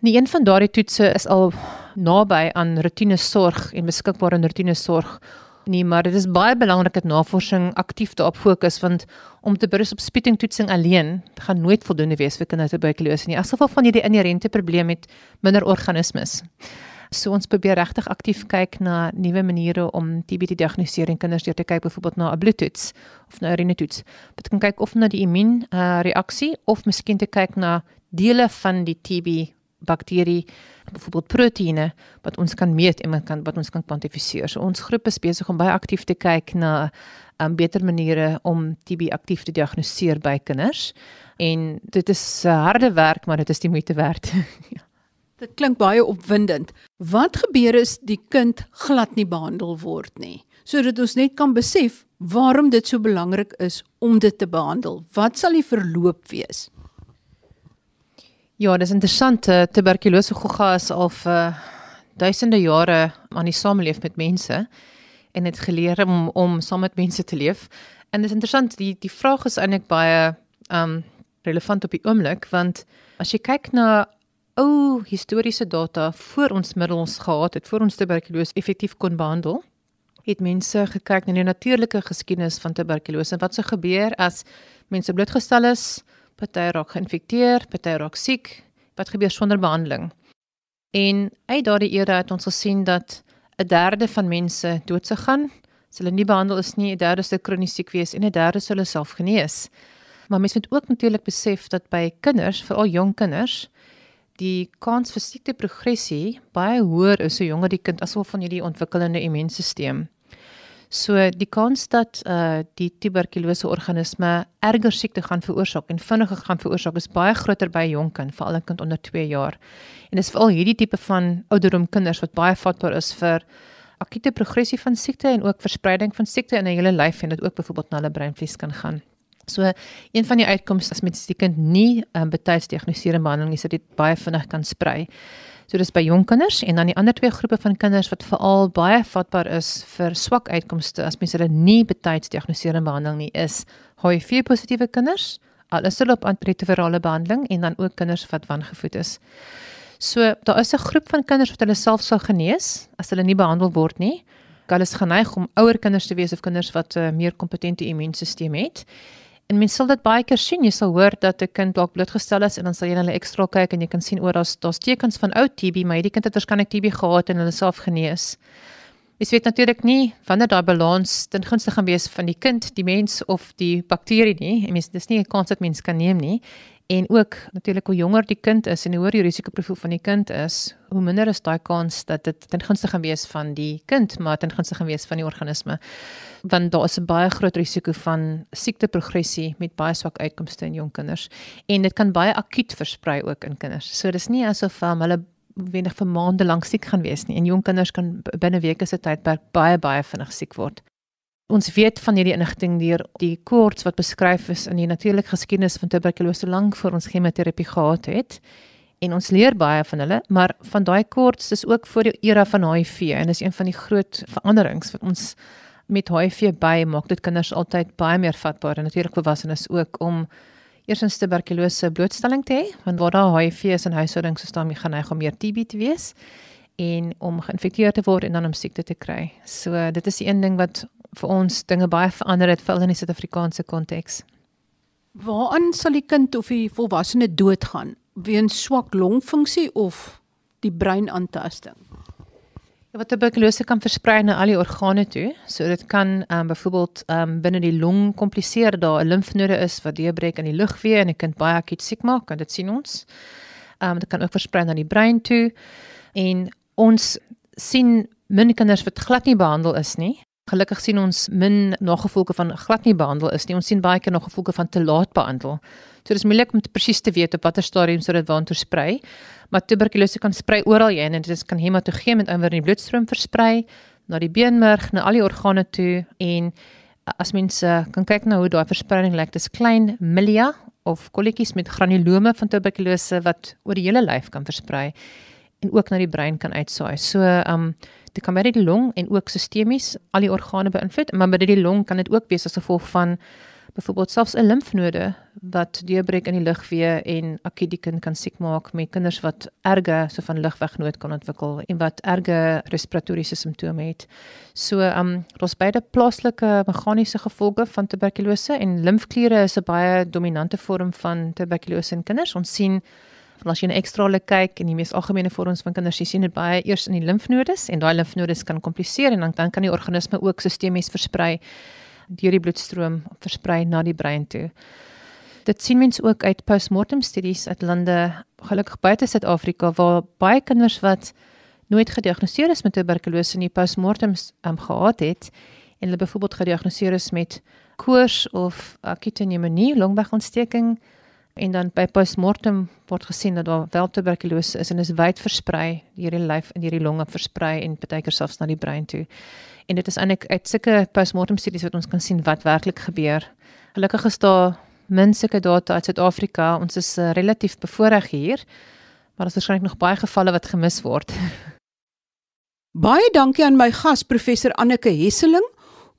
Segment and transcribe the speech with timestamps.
[0.00, 1.52] Die een van daardie toetse is al
[1.94, 5.18] naby aan rotine sorg en beskikbaar in rotine sorg
[5.64, 9.04] nie, maar dit is baie belangrik dat navorsing aktief daarop fokus want
[9.40, 13.38] om te berus op sputingtoetsing alleen gaan nooit voldoende wees vir kinders met tuberkulose nie.
[13.38, 15.06] As gevolg van hierdie inherente probleem met
[15.40, 16.40] minder organismes.
[17.10, 21.42] So ons probeer regtig aktief kyk na nuwe maniere om TB te diagnoseer in kinders
[21.42, 22.92] deur te kyk byvoorbeeld na 'n bloedtoets
[23.28, 24.02] of na 'n urinetoets.
[24.34, 28.48] Dit kan kyk of na die immuun uh, reaksie of miskien te kyk na dele
[28.48, 30.44] van die TB bakterie
[30.92, 31.90] byvoorbeeld proteïene
[32.24, 34.48] wat ons kan meet en kan wat ons kan kwantifiseer.
[34.48, 36.90] So ons groep is besig om baie aktief te kyk na
[37.40, 40.90] um, beter maniere om TB aktief te diagnoseer by kinders.
[41.40, 44.32] En dit is uh, harde werk, maar dit is die moeite werd.
[44.74, 44.84] ja.
[45.40, 46.74] Dit klink baie opwindend.
[46.98, 50.42] Wat gebeur as die kind glad nie behandel word nie?
[50.68, 55.00] Sodat ons net kan besef waarom dit so belangrik is om dit te behandel.
[55.16, 56.68] Wat sal die verloop wees?
[58.60, 59.46] Ja, dis interessant.
[59.48, 61.60] Eh, tuberkulose gogga is al vir uh,
[62.20, 62.98] duisende jare
[63.32, 64.58] aan die sameleef met mense
[65.32, 67.68] en het geleer om om saam met mense te leef.
[68.12, 70.34] En dis interessant, die die vraag is eintlik baie
[70.68, 70.98] um
[71.48, 72.84] relevant op die oomblik want
[73.16, 74.04] as jy kyk na
[74.60, 79.62] ou historiese data voor ons middels gehad het, voor ons tuberkulose effektief kon behandel,
[80.28, 84.44] het mense gekyk na die natuurlike geskiedenis van tuberkulose en wat sou gebeur as
[84.92, 86.02] mense blootgestel is
[86.40, 88.50] party raak geïnfekteer, party raak siek,
[88.98, 90.10] wat gebeur sonder behandeling.
[90.96, 93.22] En uit daardie era het ons gesien dat
[93.58, 95.50] 'n derde van mense dood se gaan,
[95.90, 98.60] as hulle nie behandel is nie, 'n derde se kronies siek wees en 'n derde
[98.60, 99.68] sou hulle self genees.
[100.28, 103.68] Maar mense moet ook natuurlik besef dat by kinders, veral jong kinders,
[104.36, 108.64] die kans vir siekte progressie baie hoër is so jonger die kind asof van hierdie
[108.64, 110.06] ontwikkelende immuunstelsel.
[110.90, 116.58] So die kans dat uh die tuberkulose organisme erger siekte gaan veroorsaak en vinniger gaan
[116.58, 119.58] veroorsaak is baie groter by 'n jong kind, veral 'n kind onder 2 jaar.
[120.10, 123.46] En dis veral hierdie tipe van ouderdom kinders wat baie vatbaar is vir
[123.98, 127.42] akute progressie van siekte en ook verspreiding van siekte in 'n hele lyf en dit
[127.42, 129.02] ook byvoorbeeld na hulle breinvlies kan gaan.
[129.46, 129.72] So
[130.12, 133.54] een van die uitkomste as met die kind nie um, betyds diagnoseer en behandel nie,
[133.54, 135.06] is dat dit baie vinnig kan sprei.
[135.70, 138.72] So dis by jong kinders en dan die ander twee groepe van kinders wat veral
[138.74, 143.28] baie vatbaar is vir swak uitkomste as mens hulle nie betyds diagnoseer en behandel nie,
[143.38, 143.60] is
[144.02, 145.36] HIV positiewe kinders,
[145.70, 149.12] al is hulle op antiretrovirale behandeling en dan ook kinders wat wangevoed is.
[150.02, 153.38] So daar is 'n groep van kinders wat hulle self sou genees as hulle nie
[153.38, 154.24] behandel word nie.
[154.66, 157.84] Hulle is geneig om ouer kinders te wees of kinders wat 'n uh, meer kompetente
[157.84, 158.84] immuunstelsel het.
[159.50, 160.62] En mens sal dit baie keer sien.
[160.62, 163.46] Jy sal hoor dat 'n kind dalk blootgestel is en dan sal jy hulle ekstra
[163.46, 166.24] kyk en jy kan sien oor daar's daar's tekens van ou TB, maar hierdie kind
[166.24, 168.36] het waarskynlik TB gehad en hulle self genees.
[169.18, 172.84] Jy weet natuurlik nie wanneer daai balans ten gunste gaan wees van die kind, die
[172.84, 174.64] mens of die bakterie nie.
[174.66, 176.40] Ek meen dis nie 'n kans wat mens kan neem nie.
[176.88, 179.98] En ook natuurlik hoe jonger die kind is en hoe hoër die risikoprofiel van die
[179.98, 183.82] kind is, hoe minder is daai kans dat dit ten gunste gaan wees van die
[183.90, 185.78] kind, maar ten gunste gaan wees van die organisme.
[186.42, 190.92] Want daar is 'n baie groot risiko van siekteprogressie met baie swak uitkomste in jong
[190.92, 191.28] kinders
[191.66, 193.98] en dit kan baie akuut versprei ook in kinders.
[193.98, 195.24] So dis nie asof um, hulle
[195.54, 197.36] wenig vir maande lank siek gaan wees nie.
[197.36, 200.82] En jong kinders kan binne weke se tydperk baie baie vinnig siek word
[201.50, 205.78] ons weet van hierdie inligting deur die koorts wat beskryf is in die natuurlike geskiedenis
[205.82, 208.38] van tuberkulose lank voor ons chemoterapie gehad het
[209.00, 212.44] en ons leer baie van hulle maar van daai koorts is ook voor die era
[212.44, 215.34] van HIV en dis een van die groot veranderings wat ons
[215.86, 220.26] met HIV by maak dit kinders altyd baie meer vatbaar en natuurlik volwassenes ook om
[220.86, 224.82] eersins tuberkulose blootstelling te hê want waar daar HIV is in huishoudings is daar meer
[224.82, 226.12] geneig om meer TB te wees
[226.80, 229.30] en om geïnfekteer te word en dan om siekte te kry.
[229.44, 230.84] So dit is die een ding wat
[231.18, 234.22] vir ons dinge baie verander het veral in die Suid-Afrikaanse konteks.
[235.26, 237.96] Waaraan sal die kind of die volwassene doodgaan?
[238.22, 240.20] Weens swak longfunksie of
[240.60, 241.76] die breinaantasting?
[242.90, 245.28] Ja, wat tuberkulose kan versprei na al die organe toe.
[245.46, 249.58] So dit kan ehm um, byvoorbeeld ehm um, binne die long kompliseer daar 'n limfnode
[249.58, 252.52] is wat deurbreek in die lugweë en 'n kind baie akut siek maak, en dit
[252.52, 253.04] sien ons.
[253.78, 255.52] Ehm um, dit kan ook versprei na die brein toe.
[256.12, 257.18] En ons
[257.56, 262.50] sien min kinders wat glad nie behandel is nie Gelukkig sien ons min nagevolge van
[262.58, 263.54] glad nie behandel is nie.
[263.54, 265.60] Ons sien baie keer nagevolge van te laat behandel.
[266.10, 268.96] So dis moeilik om presies te weet op watter stadium sou dit waantoe sprei.
[269.54, 273.04] Maar tuberkulose kan sprei oral heen en dit kan hematogeen met ander in die bloedstroom
[273.06, 273.62] versprei
[274.10, 276.48] na die beenmerg, na al die organe toe en
[277.22, 280.48] as mense kan kyk na hoe daai verspreiding lyk, dis klein milia
[280.82, 284.88] of kolletjies met granulome van tuberkulose wat oor die hele lyf kan versprei
[285.62, 286.96] en ook na die brein kan uitsaai.
[286.98, 287.70] So, um
[288.18, 291.60] dit kan by die long en ook sistemies al die organe beïnvloed, maar by die
[291.60, 293.14] long kan dit ook wees as gevolg van
[293.74, 298.38] byvoorbeeld selfs 'n limfnode wat deurbreek in die lugweë en akut die kind kan siek
[298.38, 303.82] maak met kinders wat erge so van lugwegnood kan ontwikkel en wat erge respiratoriese simptome
[303.82, 304.06] het.
[304.54, 310.56] So, um daar's beide plaaslike meganiese gevolge van tuberkulose en limfkliere is 'n baie dominante
[310.56, 312.34] vorm van tuberkulose in kinders.
[312.34, 312.82] Ons sien
[313.42, 316.20] Want as jy 'n ekstra lik kyk en die mees algemene vorms van kinders sien
[316.20, 319.62] dit baie eers in die limfnodes en daai limfnodes kan kompliseer en dan dan kan
[319.62, 321.40] die organisme ook sistemies versprei
[322.18, 324.48] deur die bloedstroom versprei na die brein toe.
[325.46, 330.80] Dit sien mens ook uit postmortem studies uit lande gelukkig buite Suid-Afrika waar baie kinders
[330.80, 331.12] wat
[331.70, 335.30] nooit gediagnoseer is met tuberkulose in die postmortems um, gehad het
[335.78, 337.40] en hulle byvoorbeeld gediagnoseer is met
[337.76, 340.80] koors of akute pneumonie, longwegontsteking
[341.34, 345.82] en dan by postmortem word gesien dat daar wel tuberkulose is en is wyd versprei
[345.94, 349.06] deur die lyf en deur die longe versprei en partykeer selfs na die brein toe.
[349.70, 353.22] En dit is eintlik uit sulke postmortem studies wat ons kan sien wat werklik gebeur.
[353.76, 354.56] Gelukkig is daar
[354.90, 356.56] min sulke data uit Suid-Afrika.
[356.58, 358.42] Ons is uh, relatief bevoordeel hier,
[359.14, 361.14] maar daar is waarskynlik nog baie gevalle wat gemis word.
[362.86, 365.46] Baie dankie aan my gas professor Anneke Hesseling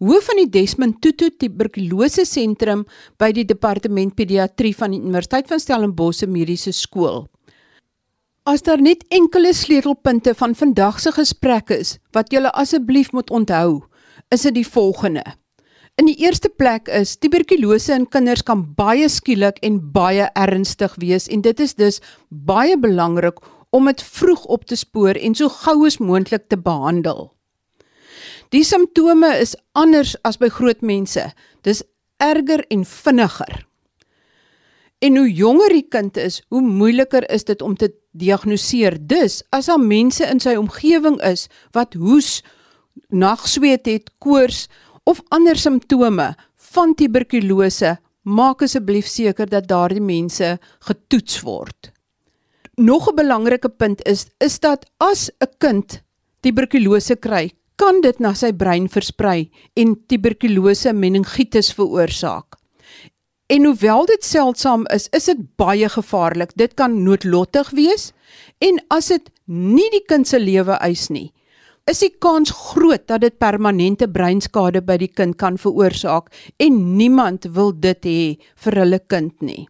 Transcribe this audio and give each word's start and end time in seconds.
hoof 0.04 0.28
van 0.28 0.40
die 0.42 0.50
Desmond 0.50 1.00
Tutu 1.04 1.30
tuberkulose 1.30 2.26
sentrum 2.28 2.84
by 3.22 3.32
die 3.36 3.46
departement 3.48 4.16
pediatrie 4.18 4.74
van 4.76 4.96
die 4.96 5.00
Universiteit 5.00 5.48
van 5.48 5.60
Stellenbosch 5.64 6.26
Mediese 6.28 6.74
Skool. 6.76 7.28
As 8.44 8.64
daar 8.66 8.82
net 8.82 9.04
enkele 9.14 9.54
sleutelpunte 9.54 10.34
van 10.34 10.56
vandag 10.56 11.00
se 11.00 11.12
gesprek 11.14 11.70
is 11.70 12.00
wat 12.12 12.32
julle 12.34 12.50
asseblief 12.58 13.12
moet 13.14 13.30
onthou, 13.30 13.84
is 14.34 14.42
dit 14.42 14.56
die 14.56 14.68
volgende. 14.68 15.22
In 16.02 16.08
die 16.10 16.16
eerste 16.26 16.50
plek 16.50 16.90
is 16.90 17.14
tuberkulose 17.22 17.94
in 17.94 18.08
kinders 18.10 18.42
kan 18.42 18.64
baie 18.74 19.10
skielik 19.14 19.62
en 19.62 19.78
baie 19.94 20.26
ernstig 20.34 20.98
wees 20.98 21.30
en 21.30 21.46
dit 21.46 21.60
is 21.60 21.78
dus 21.78 22.02
baie 22.30 22.80
belangrik 22.82 23.38
om 23.70 23.86
dit 23.86 24.02
vroeg 24.02 24.46
op 24.46 24.66
te 24.66 24.76
spoor 24.76 25.22
en 25.22 25.38
so 25.38 25.50
gou 25.62 25.86
as 25.86 26.02
moontlik 26.02 26.50
te 26.50 26.58
behandel. 26.58 27.30
Die 28.50 28.66
simptome 28.66 29.36
is 29.38 29.54
anders 29.78 30.16
as 30.26 30.42
by 30.42 30.50
groot 30.50 30.82
mense. 30.82 31.30
Dis 31.62 31.86
erger 32.18 32.66
en 32.74 32.86
vinniger. 32.90 33.68
En 35.02 35.18
hoe 35.18 35.32
jonger 35.34 35.74
die 35.74 35.88
kind 35.90 36.18
is, 36.18 36.42
hoe 36.54 36.62
moeiliker 36.62 37.26
is 37.34 37.44
dit 37.48 37.62
om 37.66 37.74
te 37.76 37.90
diagnoseer. 38.12 39.00
Dus 39.00 39.40
as 39.50 39.66
daar 39.72 39.82
mense 39.82 40.26
in 40.30 40.42
sy 40.44 40.54
omgewing 40.60 41.18
is 41.26 41.48
wat 41.74 41.98
hoes, 41.98 42.42
nagsweet 43.10 43.88
het, 43.90 44.12
koors 44.22 44.68
of 45.10 45.24
ander 45.34 45.58
simptome 45.58 46.36
van 46.74 46.94
tuberkulose, 46.96 47.96
maak 48.22 48.62
asseblief 48.62 49.10
seker 49.10 49.50
dat 49.50 49.68
daardie 49.72 50.04
mense 50.04 50.54
getoets 50.86 51.42
word. 51.42 51.92
Nog 52.78 53.10
'n 53.10 53.16
belangrike 53.16 53.70
punt 53.70 54.06
is 54.06 54.28
is 54.40 54.60
dat 54.60 54.86
as 55.00 55.32
'n 55.42 55.50
kind 55.58 56.04
tuberkulose 56.42 57.16
kry, 57.16 57.52
kan 57.76 58.02
dit 58.02 58.20
na 58.20 58.34
sy 58.34 58.52
brein 58.54 58.88
versprei 58.90 59.50
en 59.74 59.96
tuberkulose 60.08 60.94
meningitis 60.94 61.74
veroorsaak. 61.74 62.61
En 63.52 63.66
hoewel 63.66 64.06
dit 64.06 64.24
seldsaam 64.24 64.86
is, 64.96 65.10
is 65.12 65.28
dit 65.28 65.40
baie 65.60 65.90
gevaarlik. 65.90 66.54
Dit 66.56 66.78
kan 66.80 67.04
noodlottig 67.04 67.74
wees 67.76 68.12
en 68.64 68.80
as 68.88 69.10
dit 69.12 69.28
nie 69.52 69.90
die 69.92 70.04
kind 70.08 70.28
se 70.28 70.40
lewe 70.40 70.78
eis 70.80 71.10
nie, 71.12 71.34
is 71.90 72.00
die 72.00 72.14
kans 72.24 72.54
groot 72.56 73.04
dat 73.10 73.26
dit 73.26 73.36
permanente 73.42 74.08
breinskade 74.08 74.84
by 74.88 74.96
die 75.02 75.12
kind 75.12 75.36
kan 75.42 75.60
veroorsaak 75.60 76.32
en 76.64 76.80
niemand 76.96 77.50
wil 77.58 77.74
dit 77.76 78.08
hê 78.08 78.24
vir 78.64 78.80
hulle 78.84 79.02
kind 79.12 79.36
nie. 79.44 79.68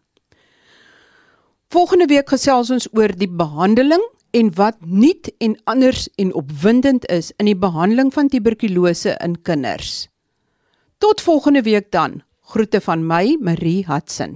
Volgende 1.71 2.05
week 2.11 2.29
gesels 2.29 2.69
ons 2.69 2.89
oor 2.93 3.15
die 3.17 3.31
behandeling 3.31 4.03
en 4.37 4.51
wat 4.59 4.77
nuut 4.85 5.31
en 5.41 5.55
anders 5.65 6.05
en 6.21 6.35
opwindend 6.37 7.07
is 7.09 7.31
in 7.39 7.49
die 7.49 7.57
behandeling 7.57 8.11
van 8.13 8.29
tuberkulose 8.29 9.15
in 9.23 9.39
kinders. 9.41 10.09
Tot 11.01 11.23
volgende 11.23 11.63
week 11.65 11.89
dan. 11.95 12.21
Groete 12.51 12.81
van 12.83 13.05
my, 13.07 13.37
Marie 13.39 13.85
Hudson. 13.87 14.33